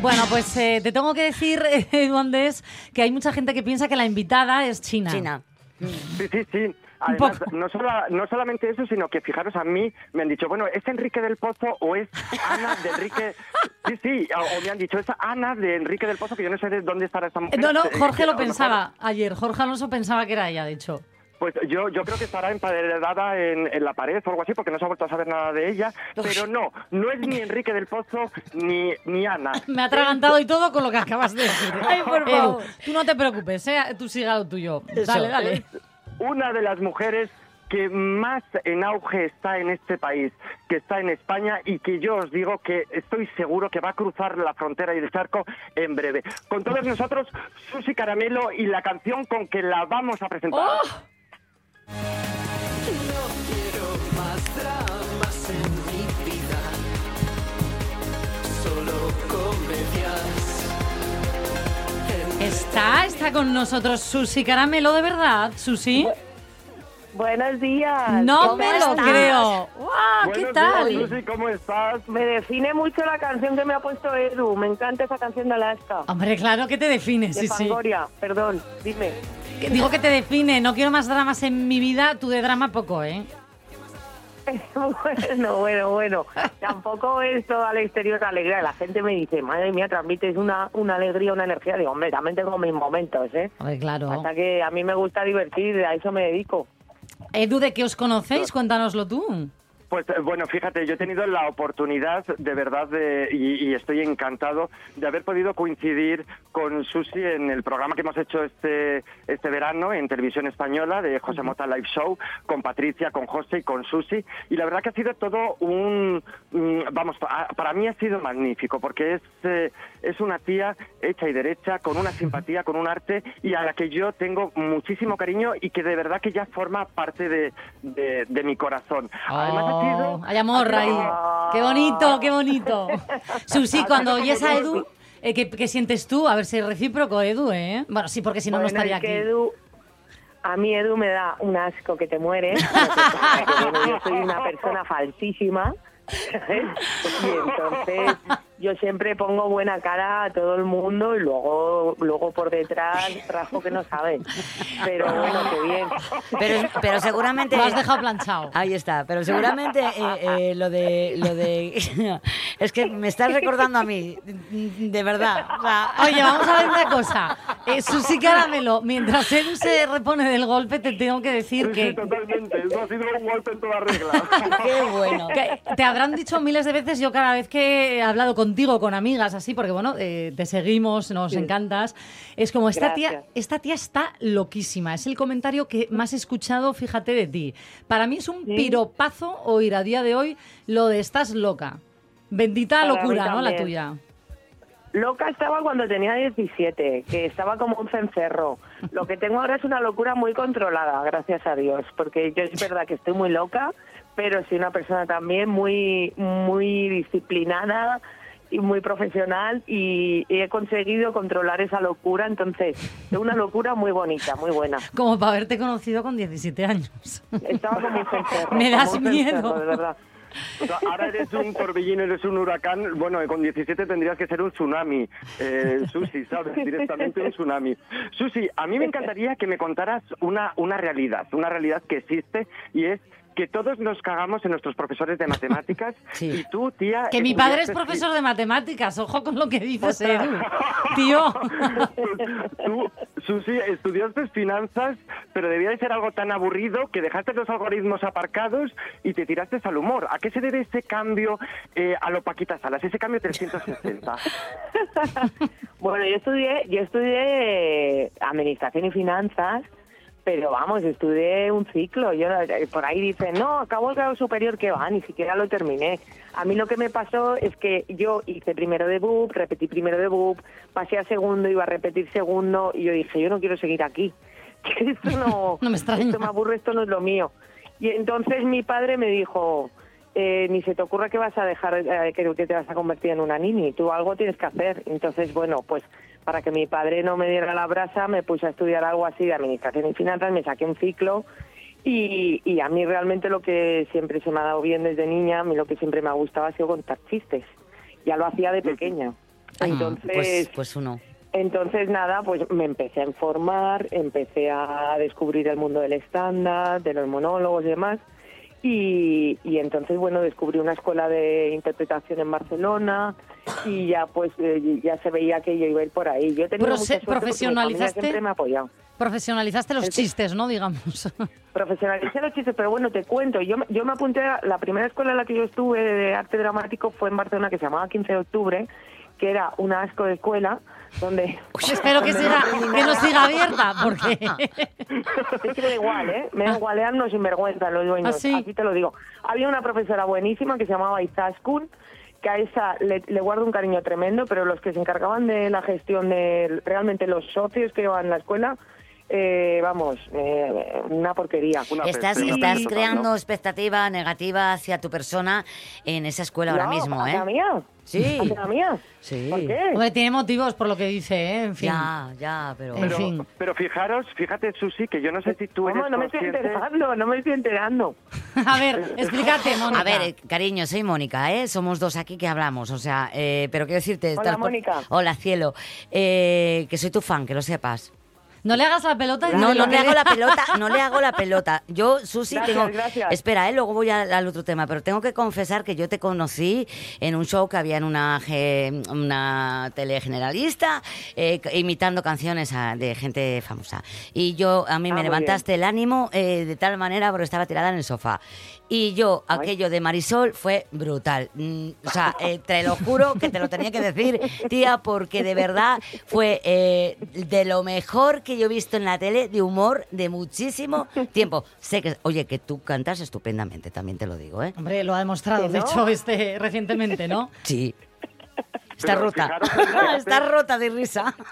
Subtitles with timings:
[0.00, 3.88] Bueno, pues eh, te tengo que decir, Edu Andés, que hay mucha gente que piensa
[3.88, 5.10] que la invitada es China.
[5.10, 5.42] China.
[5.80, 6.74] Sí, sí, sí.
[7.02, 10.66] Además, no, sola- no solamente eso, sino que fijaros a mí, me han dicho, bueno,
[10.66, 12.08] ¿es Enrique del Pozo o es
[12.46, 13.34] Ana de Enrique?
[13.88, 16.50] Sí, sí, o, o me han dicho, es Ana de Enrique del Pozo, que yo
[16.50, 17.58] no sé de dónde estará esa mujer.
[17.58, 19.32] No, no, Jorge lo mejor- pensaba ayer.
[19.34, 21.00] Jorge Alonso pensaba que era ella, de hecho.
[21.40, 24.70] Pues yo, yo creo que estará emparedada en, en la pared o algo así, porque
[24.70, 25.90] no se ha vuelto a saber nada de ella.
[26.14, 29.52] Pero no, no es ni Enrique del Pozo ni, ni Ana.
[29.66, 31.74] Me ha atragantado y todo con lo que acabas de decir.
[31.88, 32.62] Ay, por Edu, favor.
[32.84, 33.80] tú no te preocupes, ¿eh?
[33.98, 34.82] tú siga lo tuyo.
[35.06, 35.52] Dale, dale.
[35.54, 35.64] Es
[36.18, 37.30] una de las mujeres
[37.70, 40.32] que más en auge está en este país,
[40.68, 43.92] que está en España y que yo os digo que estoy seguro que va a
[43.94, 46.22] cruzar la frontera y el charco en breve.
[46.48, 47.28] Con todos nosotros,
[47.70, 50.60] Susi Caramelo y la canción con que la vamos a presentar.
[50.60, 51.09] No
[62.40, 66.06] Está, está con nosotros Susi Caramelo, de verdad, Susi.
[67.12, 68.24] Buenos días.
[68.24, 69.08] No ¿Cómo me lo estás?
[69.08, 69.68] creo.
[69.76, 70.32] ¡Guau!
[70.32, 70.88] ¿Qué Buenos tal?
[70.88, 72.08] días, Susi, ¿cómo estás?
[72.08, 74.56] Me define mucho la canción que me ha puesto Edu.
[74.56, 76.04] Me encanta esa canción de Alaska.
[76.06, 77.68] Hombre, claro que te define, de sí, sí.
[77.68, 78.06] Fangoria.
[78.20, 79.10] Perdón, dime.
[79.68, 83.04] Digo que te define, no quiero más dramas en mi vida, tú de drama poco,
[83.04, 83.24] ¿eh?
[84.74, 86.26] bueno, bueno, bueno.
[86.60, 88.62] Tampoco es toda la exterior alegría.
[88.62, 91.76] La gente me dice, madre mía, transmites una, una alegría, una energía.
[91.76, 93.50] Digo, hombre, también tengo mis momentos, ¿eh?
[93.58, 94.10] Hombre, claro.
[94.10, 96.66] Hasta que a mí me gusta divertir, a eso me dedico.
[97.32, 98.50] Edu, ¿de qué os conocéis?
[98.50, 99.50] Cuéntanoslo tú.
[99.90, 104.70] Pues eh, bueno, fíjate, yo he tenido la oportunidad de verdad de, y, estoy encantado
[104.96, 109.92] de haber podido coincidir con Susi en el programa que hemos hecho este, este verano
[109.92, 112.16] en televisión española de José Mota Live Show,
[112.46, 114.24] con Patricia, con José y con Susi.
[114.48, 116.22] Y la verdad que ha sido todo un...
[116.52, 119.72] mm, Vamos, pa- para mí ha sido magnífico porque es, eh,
[120.02, 123.72] es una tía hecha y derecha, con una simpatía, con un arte y a la
[123.72, 128.26] que yo tengo muchísimo cariño y que de verdad que ya forma parte de, de-
[128.44, 129.10] mi corazón.
[129.28, 130.96] Además, Oh, hay amor ahí.
[131.52, 132.88] Qué bonito, qué bonito.
[133.46, 134.86] Susi, cuando como oyes a Edu,
[135.22, 136.28] eh, ¿qué, qué sientes tú?
[136.28, 137.84] A ver si es recíproco, Edu, ¿eh?
[137.88, 139.28] Bueno, sí, porque si no, no estaría es que aquí.
[139.28, 139.52] Edu,
[140.42, 142.64] a mí Edu me da un asco que te mueres.
[143.46, 145.74] Bueno, yo soy una persona falsísima.
[146.32, 146.64] ¿sabes?
[147.22, 148.16] Y entonces
[148.60, 153.60] yo siempre pongo buena cara a todo el mundo y luego luego por detrás rasgo
[153.60, 154.22] que no saben.
[154.84, 155.88] Pero bueno, qué bien.
[156.38, 157.56] Pero, pero seguramente...
[157.56, 158.50] Lo has dejado planchado.
[158.54, 161.14] Ahí está, pero seguramente eh, eh, lo de...
[161.16, 162.20] Lo de
[162.58, 165.46] es que me estás recordando a mí, de verdad.
[165.58, 167.38] o sea, Oye, vamos a ver una cosa.
[167.66, 171.88] Eh, Susi Caramelo, mientras Edu se repone del golpe, te tengo que decir Sí, que...
[171.88, 172.62] sí, totalmente.
[172.66, 174.12] Eso ha sido un golpe en toda regla.
[174.62, 175.28] Qué bueno.
[175.28, 178.94] que te habrán dicho miles de veces, yo cada vez que he hablado contigo, con
[178.94, 181.38] amigas, así, porque bueno, eh, te seguimos, nos Sí.
[181.38, 181.94] encantas,
[182.36, 183.32] es como, esta tía, Gracias.
[183.36, 184.92] esta tía está loquísima.
[184.94, 187.54] Es el comentario que más he escuchado, fíjate, de ti.
[187.86, 188.56] Para mí es un Sí.
[188.56, 190.36] piropazo oír a día de hoy
[190.66, 191.78] lo de estás loca.
[192.30, 193.40] Bendita Para locura, ¿no?
[193.40, 193.94] La tuya.
[194.92, 198.58] Loca estaba cuando tenía 17, que estaba como un cencerro.
[198.90, 202.60] Lo que tengo ahora es una locura muy controlada, gracias a Dios, porque yo es
[202.60, 203.70] verdad que estoy muy loca,
[204.16, 208.00] pero soy una persona también muy muy disciplinada
[208.50, 212.26] y muy profesional y, y he conseguido controlar esa locura.
[212.26, 212.76] Entonces,
[213.10, 214.78] es una locura muy bonita, muy buena.
[214.94, 217.22] Como para haberte conocido con 17 años.
[217.48, 219.30] Estaba como un cencerro, Me das como un miedo.
[219.30, 219.96] cencerro, de verdad.
[220.60, 222.96] O sea, ahora eres un torbellino, eres un huracán.
[222.96, 225.08] Bueno, con 17 tendrías que ser un tsunami.
[225.40, 226.54] Eh, Susi, ¿sabes?
[226.54, 227.76] Directamente un tsunami.
[228.12, 232.46] Susi, a mí me encantaría que me contaras una, una realidad, una realidad que existe
[232.72, 233.00] y es
[233.40, 237.08] que todos nos cagamos en nuestros profesores de matemáticas y tú, tía...
[237.10, 240.30] Que mi padre es profesor de matemáticas, ojo con lo que dices, Edu.
[240.94, 241.32] Tío.
[242.66, 242.90] Tú,
[243.26, 244.98] Susi, estudiaste finanzas,
[245.32, 248.74] pero debía de ser algo tan aburrido que dejaste los algoritmos aparcados
[249.04, 250.06] y te tiraste al humor.
[250.10, 251.38] ¿A qué se debe ese cambio
[251.74, 254.16] eh, a lo Paquita Salas, ese cambio 360?
[255.78, 259.62] Bueno, yo estudié, yo estudié eh, administración y finanzas,
[260.24, 262.12] pero vamos, estudié un ciclo.
[262.12, 262.28] Yo
[262.72, 266.00] por ahí dicen, no, acabo el grado superior que va, ni siquiera lo terminé.
[266.34, 269.98] A mí lo que me pasó es que yo hice primero de BUP, repetí primero
[269.98, 270.38] de BUP,
[270.72, 274.12] pasé a segundo, iba a repetir segundo y yo dije, yo no quiero seguir aquí.
[274.78, 276.04] Esto no, No me extraña.
[276.04, 277.32] esto me aburre, esto no es lo mío.
[277.78, 279.70] Y entonces mi padre me dijo,
[280.14, 282.74] eh, ni se te ocurra que vas a dejar, eh, que, que te vas a
[282.74, 284.82] convertir en una nini, tú algo tienes que hacer.
[284.86, 285.82] Entonces, bueno, pues
[286.30, 289.26] para que mi padre no me diera la brasa, me puse a estudiar algo así
[289.26, 291.24] de administración y finanzas, me saqué un ciclo
[291.82, 295.40] y, y a mí realmente lo que siempre se me ha dado bien desde niña,
[295.40, 297.42] a mí lo que siempre me ha gustado ha sido contar chistes.
[298.06, 299.12] Ya lo hacía de pequeña.
[299.60, 301.00] Entonces, Pues, pues uno.
[301.32, 306.94] entonces, nada, pues me empecé a informar, empecé a descubrir el mundo del estándar, de
[306.94, 307.98] los monólogos y demás.
[308.62, 313.14] Y, y entonces, bueno, descubrí una escuela de interpretación en Barcelona
[313.64, 316.34] y ya pues eh, ya se veía que yo iba a ir por ahí.
[316.34, 318.68] Yo Profe- mucha profesionalizaste- siempre me ha apoyado.
[318.98, 320.46] Profesionalizaste los chistes, ¿no?
[320.46, 321.10] Digamos.
[321.54, 325.12] Profesionalicé los chistes, pero bueno, te cuento, yo, yo me apunté a la primera escuela
[325.12, 328.12] en la que yo estuve de arte dramático fue en Barcelona, que se llamaba 15
[328.12, 328.68] de octubre,
[329.20, 330.60] que era un asco de escuela,
[330.98, 331.38] donde...
[331.70, 332.42] Espero que, siga,
[332.74, 334.18] que no siga abierta, porque...
[335.44, 336.28] Es que me da igual, ¿eh?
[336.32, 338.16] Me da igual, eran unos sinvergüenza los dueños.
[338.16, 338.34] ¿Ah, sí?
[338.34, 338.94] Así te lo digo.
[339.22, 341.68] Había una profesora buenísima que se llamaba Izaskun,
[342.22, 345.50] que a esa le, le guardo un cariño tremendo, pero los que se encargaban de
[345.50, 348.56] la gestión de realmente los socios que iban a la escuela,
[349.10, 351.62] eh, vamos, eh, una porquería.
[351.84, 355.44] Estás, estás creando expectativa negativa hacia tu persona
[355.84, 357.10] en esa escuela ahora mismo, ¿eh?
[357.10, 357.62] ¿hacia mía?
[357.82, 358.18] Sí.
[358.20, 358.78] ¿Hacia la mía?
[359.00, 359.26] Sí.
[359.28, 359.58] ¿Por qué?
[359.72, 361.44] Hombre, tiene motivos por lo que dice, ¿eh?
[361.44, 361.70] En fin.
[361.70, 362.76] Ya, ya, pero...
[362.76, 363.26] En Pero, fin.
[363.36, 365.82] pero fijaros, fíjate, Susi, que yo no sé si tú eres.
[365.90, 367.96] No me estoy enterando, no me estoy enterando.
[368.46, 369.80] A ver, explícate, Mónica.
[369.80, 371.48] A ver, eh, cariño, soy Mónica, ¿eh?
[371.48, 374.14] Somos dos aquí que hablamos, o sea, eh, pero quiero decirte...
[374.16, 374.82] Hola, Mónica.
[374.90, 375.54] Hola, cielo.
[375.90, 377.92] Eh, que soy tu fan, que lo sepas.
[378.42, 379.28] No le hagas la pelota.
[379.30, 381.62] y No, no le hago la pelota, no le hago la pelota.
[381.68, 382.72] Yo, Susi, Gracias, tengo...
[382.72, 383.12] gracias.
[383.12, 383.52] Espera, ¿eh?
[383.52, 386.66] luego voy al, al otro tema, pero tengo que confesar que yo te conocí
[387.00, 388.20] en un show que había en una,
[388.88, 390.82] una tele generalista,
[391.16, 393.82] eh, imitando canciones a- de gente famosa.
[394.14, 397.46] Y yo, a mí Ah, me levantaste el ánimo eh, de tal manera porque estaba
[397.46, 398.20] tirada en el sofá.
[398.72, 401.28] Y yo, aquello de Marisol fue brutal.
[401.34, 405.24] Mm, o sea, eh, te lo juro que te lo tenía que decir, tía, porque
[405.24, 409.42] de verdad fue eh, de lo mejor que yo he visto en la tele, de
[409.42, 411.44] humor, de muchísimo tiempo.
[411.60, 414.54] Sé que, oye, que tú cantas estupendamente, también te lo digo, ¿eh?
[414.56, 415.64] Hombre, lo ha demostrado, ¿Que de no?
[415.64, 417.30] hecho, este recientemente, ¿no?
[417.42, 417.74] Sí.
[418.80, 419.24] Está Pero rota.
[419.40, 419.94] fijaros.
[419.98, 421.14] Está rota de risa.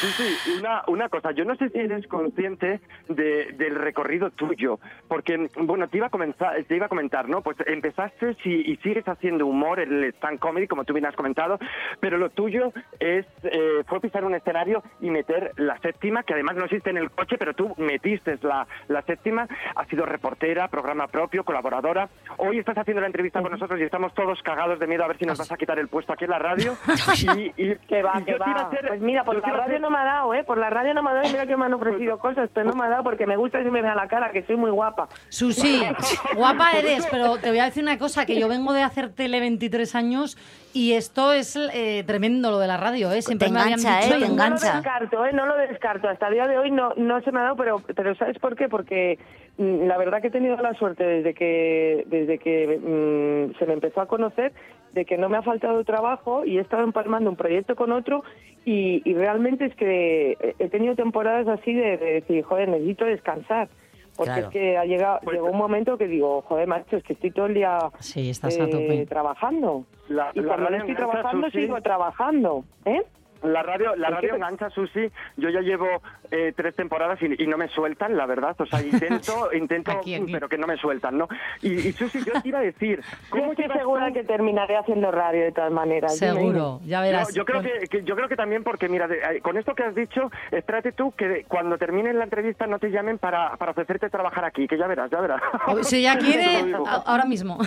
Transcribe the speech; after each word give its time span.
Sí, 0.00 0.06
sí, 0.16 0.50
una, 0.60 0.82
una 0.86 1.08
cosa, 1.08 1.30
yo 1.32 1.44
no 1.44 1.54
sé 1.56 1.68
si 1.70 1.78
eres 1.78 2.06
consciente 2.06 2.80
de- 3.08 3.52
del 3.52 3.74
recorrido 3.74 4.30
tuyo, 4.30 4.78
porque, 5.08 5.48
bueno, 5.56 5.88
te 5.88 5.98
iba 5.98 6.06
a 6.06 6.10
comenzar, 6.10 6.62
te 6.64 6.76
iba 6.76 6.86
a 6.86 6.88
comentar, 6.88 7.28
¿no? 7.28 7.42
Pues 7.42 7.56
empezaste 7.66 8.36
y, 8.44 8.72
y 8.72 8.76
sigues 8.78 9.06
haciendo 9.06 9.46
humor, 9.46 9.80
el 9.80 10.04
stand 10.14 10.38
comedy, 10.38 10.66
como 10.68 10.84
tú 10.84 10.94
bien 10.94 11.06
has 11.06 11.14
comentado, 11.16 11.58
pero 12.00 12.16
lo 12.18 12.30
tuyo 12.30 12.72
es, 12.98 13.26
eh, 13.44 13.82
fue 13.86 14.00
pisar 14.00 14.24
un 14.24 14.34
escenario 14.34 14.82
y 15.00 15.10
meter 15.10 15.52
la 15.56 15.78
séptima, 15.80 16.22
que 16.22 16.32
además 16.34 16.56
no 16.56 16.64
existe 16.64 16.90
en 16.90 16.96
el 16.98 17.10
coche, 17.10 17.36
pero 17.38 17.54
tú 17.54 17.74
metiste 17.76 18.38
la, 18.42 18.66
la 18.88 19.02
séptima, 19.02 19.46
has 19.76 19.88
sido 19.88 20.06
reportera, 20.06 20.68
programa 20.68 21.08
propio, 21.08 21.44
colaboradora. 21.44 22.08
Hoy 22.38 22.58
estás 22.58 22.78
haciendo 22.78 23.00
la 23.00 23.06
entrevista 23.08 23.42
con 23.42 23.52
nosotros 23.52 23.78
y 23.80 23.84
estamos 23.84 24.13
todos 24.14 24.40
cagados 24.42 24.78
de 24.78 24.86
miedo 24.86 25.04
a 25.04 25.08
ver 25.08 25.18
si 25.18 25.24
nos 25.24 25.38
vas 25.38 25.50
a 25.52 25.56
quitar 25.56 25.78
el 25.78 25.88
puesto 25.88 26.12
aquí 26.12 26.24
en 26.24 26.30
la 26.30 26.38
radio. 26.38 26.76
Y, 27.36 27.52
y- 27.62 27.76
Que 27.88 28.02
va, 28.02 28.20
y 28.20 28.24
que 28.24 28.36
va. 28.38 28.46
hacer- 28.68 28.86
Pues 28.88 29.00
mira, 29.00 29.24
por 29.24 29.36
la 29.36 29.48
radio 29.48 29.62
hacer- 29.64 29.80
no 29.80 29.90
me 29.90 29.98
ha 29.98 30.04
dado, 30.04 30.34
¿eh? 30.34 30.44
Por 30.44 30.58
la 30.58 30.70
radio 30.70 30.94
no 30.94 31.02
me 31.02 31.10
ha 31.10 31.14
dado 31.14 31.28
y 31.28 31.32
mira 31.32 31.46
que 31.46 31.56
me 31.56 31.64
han 31.66 31.74
ofrecido 31.74 32.18
cosas, 32.18 32.48
pero 32.52 32.70
no 32.70 32.76
me 32.76 32.84
ha 32.84 32.88
dado 32.88 33.02
porque 33.04 33.26
me 33.26 33.36
gusta 33.36 33.62
que 33.62 33.70
me 33.70 33.82
vea 33.82 33.94
la 33.94 34.08
cara, 34.08 34.30
que 34.30 34.42
soy 34.44 34.56
muy 34.56 34.70
guapa. 34.70 35.08
Susi, 35.28 35.82
guapa 36.34 36.72
eres, 36.72 37.06
pero 37.10 37.36
te 37.38 37.50
voy 37.50 37.58
a 37.58 37.64
decir 37.66 37.82
una 37.82 37.98
cosa, 37.98 38.24
que 38.26 38.38
yo 38.38 38.48
vengo 38.48 38.72
de 38.72 38.82
hacer 38.82 39.10
tele 39.12 39.40
23 39.40 39.94
años 39.94 40.36
y 40.72 40.94
esto 40.94 41.32
es 41.32 41.56
eh, 41.56 42.02
tremendo 42.06 42.50
lo 42.50 42.58
de 42.58 42.66
la 42.66 42.76
radio, 42.76 43.10
¿eh? 43.12 43.22
Siempre 43.22 43.48
Te 43.48 43.54
me 43.54 43.60
habían 43.60 43.78
engancha, 43.78 44.00
dicho... 44.06 44.14
¿eh? 44.16 44.18
Te 44.18 44.24
y- 44.26 44.28
No 44.28 44.28
lo 44.28 44.32
engancha. 44.44 44.74
descarto, 44.74 45.26
¿eh? 45.26 45.32
No 45.32 45.46
lo 45.46 45.56
descarto. 45.56 46.08
Hasta 46.08 46.28
el 46.28 46.34
día 46.34 46.46
de 46.46 46.58
hoy 46.58 46.70
no, 46.70 46.92
no 46.96 47.20
se 47.20 47.30
me 47.32 47.40
ha 47.40 47.44
dado, 47.44 47.56
pero, 47.56 47.80
pero 47.94 48.14
¿sabes 48.16 48.38
por 48.38 48.56
qué? 48.56 48.68
Porque 48.68 49.18
la 49.58 49.96
verdad 49.98 50.20
que 50.20 50.28
he 50.28 50.30
tenido 50.32 50.56
la 50.56 50.74
suerte 50.74 51.04
desde 51.04 51.32
que, 51.34 52.04
desde 52.08 52.38
que 52.38 52.78
mm, 52.78 53.58
se 53.58 53.66
me 53.66 53.74
empezó 53.74 54.00
a 54.00 54.06
conocer 54.06 54.52
de 54.92 55.04
que 55.04 55.16
no 55.18 55.28
me 55.28 55.36
ha 55.36 55.42
faltado 55.42 55.82
trabajo 55.84 56.44
y 56.44 56.58
he 56.58 56.60
estado 56.60 56.82
empalmando 56.84 57.30
un 57.30 57.36
proyecto 57.36 57.76
con 57.76 57.92
otro 57.92 58.22
y, 58.64 59.02
y 59.08 59.14
realmente 59.14 59.66
es 59.66 59.74
que 59.76 60.54
he 60.58 60.68
tenido 60.68 60.94
temporadas 60.96 61.46
así 61.48 61.72
de, 61.74 61.96
de 61.98 62.12
decir, 62.14 62.42
joder, 62.42 62.68
necesito 62.68 63.04
descansar. 63.04 63.68
Porque 64.16 64.30
Claro. 64.32 64.46
es 64.46 64.52
que 64.52 64.76
ha 64.78 64.84
llegado, 64.84 65.18
llegó 65.30 65.50
un 65.50 65.58
momento 65.58 65.98
que 65.98 66.06
digo, 66.06 66.42
joder, 66.42 66.68
macho, 66.68 66.96
es 66.96 67.02
que 67.02 67.14
estoy 67.14 67.32
todo 67.32 67.46
el 67.46 67.54
día 67.54 67.78
Sí, 67.98 68.30
estás 68.30 68.56
a 68.60 68.64
eh, 68.64 68.68
tope. 68.68 69.06
trabajando. 69.06 69.84
La- 70.08 70.30
y 70.34 70.40
la 70.40 70.46
cuando 70.46 70.70
no 70.70 70.76
estoy 70.76 70.94
trabajando, 70.94 71.50
sigo 71.50 71.80
trabajando. 71.80 72.64
¿Eh? 72.84 73.02
La 73.44 73.62
radio, 73.62 73.94
la 73.96 74.10
radio 74.10 74.30
que- 74.30 74.36
engancha, 74.36 74.70
Susi. 74.70 75.10
Yo 75.36 75.50
ya 75.50 75.60
llevo 75.60 75.86
eh, 76.30 76.52
tres 76.56 76.74
temporadas 76.74 77.18
y, 77.22 77.42
y 77.42 77.46
no 77.46 77.56
me 77.56 77.68
sueltan, 77.68 78.16
la 78.16 78.26
verdad. 78.26 78.56
O 78.58 78.66
sea, 78.66 78.80
intento, 78.84 79.52
intento, 79.52 79.90
Aquí, 79.92 80.14
aquí. 80.14 80.32
pero 80.32 80.48
que 80.48 80.58
no 80.58 80.66
me 80.66 80.76
sueltan, 80.76 81.18
¿no? 81.18 81.28
Y, 81.62 81.72
y 81.88 81.92
Susi, 81.92 82.24
yo 82.24 82.40
te 82.40 82.48
iba 82.48 82.58
a 82.58 82.62
decir, 82.62 83.00
Yo 83.22 83.30
¿cómo 83.30 83.50
estoy 83.52 83.64
llevas 83.64 83.78
segura 83.78 84.08
tú- 84.08 84.14
que 84.14 84.24
terminaré 84.24 84.76
haciendo 84.76 85.10
radio 85.10 85.42
de 85.44 85.52
todas 85.52 85.72
maneras. 85.72 86.16
Seguro, 86.16 86.80
ya 86.84 87.00
verás. 87.00 87.28
Yo, 87.28 87.42
yo 87.42 87.44
creo 87.44 87.62
que, 87.62 87.86
que- 87.88 88.02
yo 88.02 88.16
creo 88.16 88.28
que 88.28 88.36
también 88.36 88.64
porque 88.64 88.88
mira, 88.88 89.06
de- 89.08 89.18
eh, 89.18 89.40
con 89.42 89.56
esto 89.58 89.74
que 89.74 89.82
has 89.84 89.94
dicho, 89.94 90.30
espérate 90.50 90.92
tú 90.92 91.12
que 91.12 91.44
cuando 91.46 91.78
termine 91.78 92.12
la 92.12 92.24
entrevista 92.24 92.66
no 92.66 92.78
te 92.78 92.90
llamen 92.90 93.18
para, 93.18 93.56
para 93.56 93.72
ofrecerte 93.72 94.08
trabajar 94.10 94.44
aquí, 94.44 94.66
que 94.66 94.78
ya 94.78 94.86
verás, 94.86 95.10
ya 95.10 95.20
verás. 95.20 95.40
O- 95.66 95.82
Si 95.82 96.02
Te 96.14 96.18
quiere, 96.18 96.74
ahora 97.06 97.24
mismo. 97.24 97.58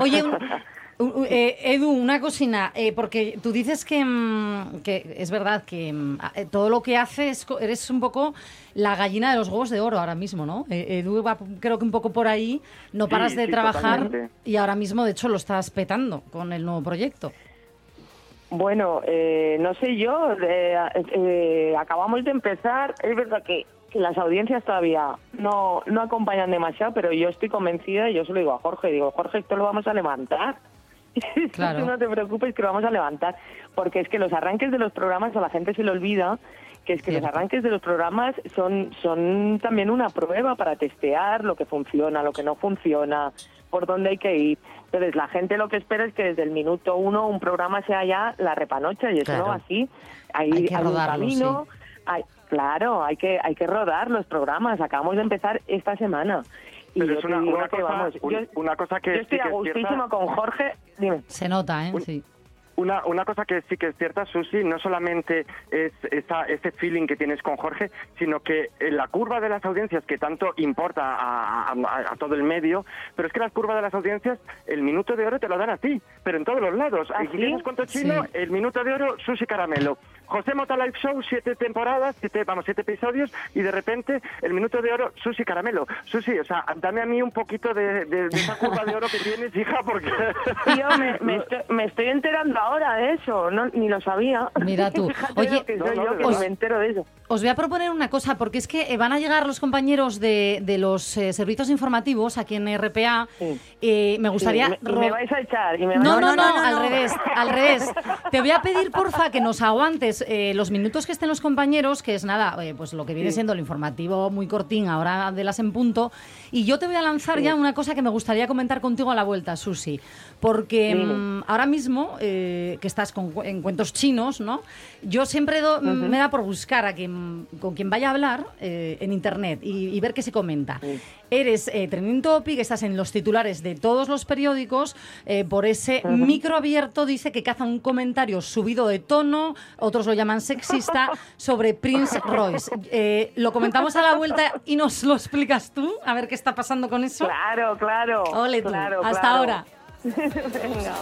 Oye, 0.00 0.22
un- 0.22 0.36
un- 1.00 1.26
eh, 1.28 1.56
Edu, 1.74 1.90
una 1.90 2.20
cocina, 2.20 2.72
eh, 2.74 2.92
porque 2.92 3.38
tú 3.42 3.52
dices 3.52 3.84
que, 3.84 4.04
mm, 4.04 4.82
que 4.84 5.14
es 5.18 5.30
verdad 5.30 5.64
que 5.64 5.92
mm, 5.92 6.18
eh, 6.34 6.46
todo 6.50 6.68
lo 6.70 6.82
que 6.82 6.96
haces, 6.96 7.46
eres 7.60 7.88
un 7.90 8.00
poco 8.00 8.34
la 8.74 8.94
gallina 8.96 9.32
de 9.32 9.38
los 9.38 9.48
huevos 9.48 9.70
de 9.70 9.80
oro 9.80 9.98
ahora 9.98 10.14
mismo, 10.14 10.46
¿no? 10.46 10.66
Eh, 10.70 11.00
Edu 11.00 11.22
va 11.22 11.36
creo 11.60 11.78
que 11.78 11.84
un 11.84 11.90
poco 11.90 12.10
por 12.12 12.28
ahí, 12.28 12.60
no 12.92 13.06
Sí, 13.06 13.10
paras 13.10 13.34
de 13.34 13.46
sí, 13.46 13.50
trabajar 13.50 14.02
totalmente. 14.04 14.34
y 14.44 14.56
ahora 14.56 14.74
mismo, 14.76 15.04
de 15.04 15.10
hecho, 15.12 15.28
lo 15.28 15.36
estás 15.36 15.70
petando 15.70 16.22
con 16.30 16.52
el 16.52 16.64
nuevo 16.64 16.82
proyecto. 16.82 17.32
Bueno, 18.50 19.00
eh, 19.06 19.58
no 19.60 19.74
sé 19.74 19.96
yo, 19.96 20.12
acabamos 21.78 22.24
de 22.24 22.30
empezar, 22.32 22.94
es 23.02 23.14
verdad 23.14 23.42
que, 23.44 23.64
que 23.90 24.00
las 24.00 24.18
audiencias 24.18 24.64
todavía 24.64 25.16
no, 25.34 25.82
no 25.86 26.02
acompañan 26.02 26.50
demasiado, 26.50 26.92
pero 26.92 27.12
yo 27.12 27.28
estoy 27.28 27.48
convencida 27.48 28.10
y 28.10 28.14
yo 28.14 28.24
se 28.24 28.32
lo 28.32 28.40
digo 28.40 28.52
a 28.52 28.58
Jorge, 28.58 28.90
digo, 28.90 29.12
Jorge, 29.12 29.38
esto 29.38 29.54
lo 29.56 29.64
vamos 29.64 29.86
a 29.86 29.94
levantar. 29.94 30.56
Claro. 31.52 31.80
Tú 31.80 31.86
no 31.86 31.98
te 31.98 32.08
preocupes 32.08 32.54
que 32.54 32.62
lo 32.62 32.68
vamos 32.68 32.84
a 32.84 32.90
levantar, 32.90 33.36
porque 33.74 34.00
es 34.00 34.08
que 34.08 34.18
los 34.18 34.32
arranques 34.32 34.70
de 34.70 34.78
los 34.78 34.92
programas 34.92 35.34
a 35.36 35.40
la 35.40 35.50
gente 35.50 35.74
se 35.74 35.82
le 35.82 35.90
olvida 35.90 36.38
que 36.86 36.94
es 36.94 37.02
que 37.02 37.12
los 37.12 37.22
arranques 37.24 37.62
de 37.62 37.68
los 37.70 37.82
programas 37.82 38.34
son, 38.56 38.90
son 39.02 39.58
también 39.62 39.90
una 39.90 40.08
prueba 40.08 40.54
para 40.54 40.76
testear 40.76 41.44
lo 41.44 41.54
que 41.54 41.66
funciona, 41.66 42.22
lo 42.22 42.32
que 42.32 42.42
no 42.42 42.54
funciona, 42.54 43.32
por 43.68 43.84
dónde 43.86 44.08
hay 44.10 44.16
que 44.18 44.34
ir. 44.36 44.58
Entonces, 44.86 45.14
la 45.14 45.28
gente 45.28 45.58
lo 45.58 45.68
que 45.68 45.76
espera 45.76 46.04
es 46.06 46.14
que 46.14 46.24
desde 46.24 46.42
el 46.42 46.50
minuto 46.50 46.96
uno 46.96 47.28
un 47.28 47.38
programa 47.38 47.82
sea 47.82 48.02
ya 48.06 48.34
la 48.38 48.54
repanocha 48.54 49.12
y 49.12 49.16
eso 49.18 49.26
Claro. 49.26 49.46
no 49.48 49.52
así. 49.52 49.88
Hay, 50.32 50.50
Hay 50.52 50.64
que 50.64 50.76
rodarlo, 50.78 51.12
camino, 51.12 51.66
hay- 52.06 52.24
claro, 52.48 53.04
hay 53.04 53.16
que, 53.16 53.38
hay 53.42 53.54
que 53.54 53.66
rodar 53.66 54.10
los 54.10 54.24
programas. 54.24 54.80
Acabamos 54.80 55.16
de 55.16 55.22
empezar 55.22 55.60
esta 55.68 55.96
semana. 55.96 56.42
Y 56.94 57.00
Pero 57.00 57.12
yo 57.12 57.18
es 57.18 57.20
te 57.20 57.26
una, 57.28 57.40
digo 57.40 57.56
una 57.56 57.68
que, 57.68 57.76
cosa, 57.80 57.84
vamos, 57.92 58.14
un- 58.20 58.30
yo, 58.32 58.38
una 58.56 58.76
cosa 58.76 59.00
que 59.00 59.10
yo 59.10 59.16
sí 59.16 59.20
estoy 59.22 59.38
que 59.38 59.42
a 59.42 59.46
es 59.46 59.50
cierta- 59.62 59.80
gustísimo 59.80 60.08
con 60.08 60.26
Jorge. 60.28 60.74
Dime. 60.98 61.22
Se 61.26 61.48
nota, 61.48 61.86
¿eh? 61.88 61.92
Sí. 62.00 62.22
Una, 62.76 63.04
una 63.04 63.26
cosa 63.26 63.44
que 63.44 63.60
sí 63.68 63.76
que 63.76 63.88
es 63.88 63.96
cierta, 63.98 64.24
Susi, 64.24 64.64
no 64.64 64.78
solamente 64.78 65.44
es 65.70 65.92
esa, 66.10 66.44
ese 66.44 66.70
feeling 66.72 67.06
que 67.06 67.14
tienes 67.14 67.42
con 67.42 67.56
Jorge, 67.58 67.90
sino 68.18 68.40
que 68.40 68.68
la 68.80 69.06
curva 69.08 69.38
de 69.38 69.50
las 69.50 69.62
audiencias 69.66 70.02
que 70.06 70.16
tanto 70.16 70.54
importa 70.56 71.02
a, 71.14 71.72
a- 71.72 72.12
a 72.12 72.16
todo 72.16 72.34
el 72.36 72.42
medio, 72.42 72.86
pero 73.16 73.28
es 73.28 73.34
que 73.34 73.40
la 73.40 73.50
curva 73.50 73.76
de 73.76 73.82
las 73.82 73.92
audiencias, 73.92 74.38
el 74.66 74.80
minuto 74.80 75.14
de 75.14 75.26
oro 75.26 75.38
te 75.38 75.46
lo 75.48 75.58
dan 75.58 75.68
a 75.68 75.76
ti, 75.76 76.00
pero 76.24 76.38
en 76.38 76.44
todos 76.46 76.62
los 76.62 76.74
lados. 76.74 77.08
¿Ah, 77.14 77.22
Y 77.24 77.26
sí? 77.28 77.36
tienes 77.36 77.62
cuento 77.62 77.84
chino, 77.84 78.24
Sí. 78.24 78.30
el 78.34 78.50
minuto 78.50 78.82
de 78.82 78.94
oro, 78.94 79.14
Susi 79.26 79.44
Caramelo. 79.44 79.98
José 80.30 80.54
Mota 80.54 80.76
Live 80.76 80.92
Show, 81.02 81.20
siete 81.28 81.56
temporadas, 81.56 82.14
siete, 82.20 82.44
vamos, 82.44 82.64
siete 82.64 82.82
episodios, 82.82 83.30
y 83.54 83.60
de 83.60 83.70
repente 83.70 84.22
el 84.42 84.54
minuto 84.54 84.80
de 84.80 84.92
oro, 84.92 85.12
Susi 85.22 85.44
Caramelo. 85.44 85.86
Susi, 86.04 86.38
o 86.38 86.44
sea, 86.44 86.64
dame 86.76 87.02
a 87.02 87.06
mí 87.06 87.20
un 87.20 87.32
poquito 87.32 87.74
de, 87.74 88.04
de- 88.06 88.28
de 88.28 88.36
esa 88.36 88.56
curva 88.56 88.84
de 88.84 88.94
oro 88.94 89.08
que 89.08 89.18
tienes, 89.18 89.54
hija, 89.56 89.80
porque... 89.84 90.10
Tío, 90.64 90.86
me, 90.98 91.18
me 91.20 91.36
estoy, 91.38 91.58
me 91.68 91.84
estoy 91.84 92.06
enterando 92.06 92.58
ahora 92.60 92.94
de 92.94 93.12
eso, 93.14 93.50
no, 93.50 93.66
ni 93.70 93.88
lo 93.88 94.00
sabía. 94.00 94.48
Mira 94.64 94.90
tú. 94.92 95.10
Oye, 95.36 95.64
que 95.64 95.76
no, 95.76 95.86
no, 95.86 95.94
yo, 95.94 96.16
que 96.18 96.24
os- 96.24 96.38
me 96.38 96.46
entero 96.46 96.78
de 96.78 96.90
eso. 96.90 97.06
Os 97.26 97.40
voy 97.42 97.48
a 97.48 97.54
proponer 97.54 97.90
una 97.90 98.10
cosa, 98.10 98.36
porque 98.38 98.58
es 98.58 98.66
que 98.66 98.92
eh, 98.92 98.96
van 98.96 99.12
a 99.12 99.18
llegar 99.20 99.46
los 99.46 99.60
compañeros 99.60 100.18
de, 100.18 100.58
de 100.62 100.78
los 100.78 101.16
eh, 101.16 101.32
servicios 101.32 101.70
informativos 101.70 102.38
aquí 102.38 102.56
en 102.56 102.66
RPA. 102.76 103.28
Sí. 103.38 103.60
Eh, 103.80 104.16
me 104.20 104.28
gustaría... 104.28 104.66
Sí, 104.68 104.76
me, 104.82 105.10
vais 105.10 105.30
a 105.30 105.40
echar. 105.40 105.76
Y 105.80 105.86
me 105.86 105.94
vais 105.96 106.00
No, 106.04 106.14
a- 106.16 106.20
no, 106.20 106.34
no, 106.36 106.42
al 106.56 106.80
revés, 106.80 107.12
al 107.36 107.48
revés. 107.50 107.88
Te 108.32 108.40
voy 108.40 108.50
a 108.50 108.60
pedir, 108.62 108.90
porfa, 108.90 109.30
que 109.30 109.40
nos 109.40 109.62
aguantes 109.62 110.19
eh, 110.28 110.52
los 110.54 110.70
minutos 110.70 111.06
que 111.06 111.12
estén 111.12 111.28
los 111.28 111.40
compañeros, 111.40 112.02
que 112.02 112.14
es 112.14 112.24
nada, 112.24 112.56
eh, 112.64 112.74
pues 112.76 112.92
lo 112.92 113.06
que 113.06 113.14
viene 113.14 113.32
siendo 113.32 113.52
el 113.52 113.58
informativo 113.58 114.30
muy 114.30 114.46
cortín, 114.46 114.88
ahora 114.88 115.32
de 115.32 115.44
las 115.44 115.58
en 115.58 115.72
punto. 115.72 116.12
Y 116.50 116.64
yo 116.64 116.78
te 116.78 116.86
voy 116.86 116.96
a 116.96 117.02
lanzar 117.02 117.40
ya 117.40 117.54
una 117.54 117.74
cosa 117.74 117.94
que 117.94 118.02
me 118.02 118.10
gustaría 118.10 118.46
comentar 118.46 118.80
contigo 118.80 119.10
a 119.10 119.14
la 119.14 119.22
vuelta, 119.24 119.56
Susi. 119.56 120.00
Porque 120.40 120.94
mm, 120.94 121.44
ahora 121.46 121.66
mismo, 121.66 122.16
eh, 122.20 122.78
que 122.80 122.86
estás 122.88 123.12
con, 123.12 123.32
en 123.44 123.62
cuentos 123.62 123.92
chinos, 123.92 124.40
¿no? 124.40 124.62
Yo 125.02 125.26
siempre 125.26 125.60
do- 125.60 125.80
me 125.80 126.18
da 126.18 126.30
por 126.30 126.42
buscar 126.42 126.86
a 126.86 126.94
quien, 126.94 127.46
con 127.60 127.74
quien 127.74 127.90
vaya 127.90 128.08
a 128.08 128.10
hablar 128.10 128.46
en 128.60 129.12
internet 129.12 129.60
y, 129.62 129.88
y 129.88 130.00
ver 130.00 130.14
qué 130.14 130.22
se 130.22 130.32
comenta. 130.32 130.80
Eres 131.30 131.68
eh, 131.72 131.86
trending 131.88 132.22
topic, 132.22 132.58
estás 132.58 132.82
en 132.82 132.96
los 132.96 133.12
titulares 133.12 133.62
de 133.62 133.74
todos 133.76 134.08
los 134.08 134.24
periódicos, 134.24 134.96
por 135.48 135.64
ese 135.64 136.02
micro 136.08 136.56
abierto 136.56 137.06
dice 137.06 137.30
que 137.32 137.42
caza 137.42 137.64
un 137.64 137.78
comentario 137.78 138.40
subido 138.40 138.88
de 138.88 138.98
tono, 138.98 139.54
otros 139.78 140.06
lo 140.10 140.14
llaman 140.14 140.40
sexista, 140.40 141.10
sobre 141.36 141.72
Prince 141.72 142.18
Royce. 142.20 142.70
Eh, 142.90 143.32
lo 143.36 143.52
comentamos 143.52 143.94
a 143.94 144.02
la 144.02 144.14
vuelta 144.14 144.54
y 144.64 144.74
nos 144.74 145.04
lo 145.04 145.14
explicas 145.14 145.70
tú, 145.70 145.94
a 146.04 146.14
ver 146.14 146.26
qué 146.26 146.34
está 146.34 146.54
pasando 146.54 146.88
con 146.88 147.04
eso. 147.04 147.26
Claro, 147.26 147.78
claro. 147.78 148.24
Ole 148.24 148.60
tú. 148.60 148.68
claro, 148.68 149.04
Hasta 149.04 149.20
claro. 149.20 149.36
ahora. 149.36 149.64
Venga. 150.02 150.94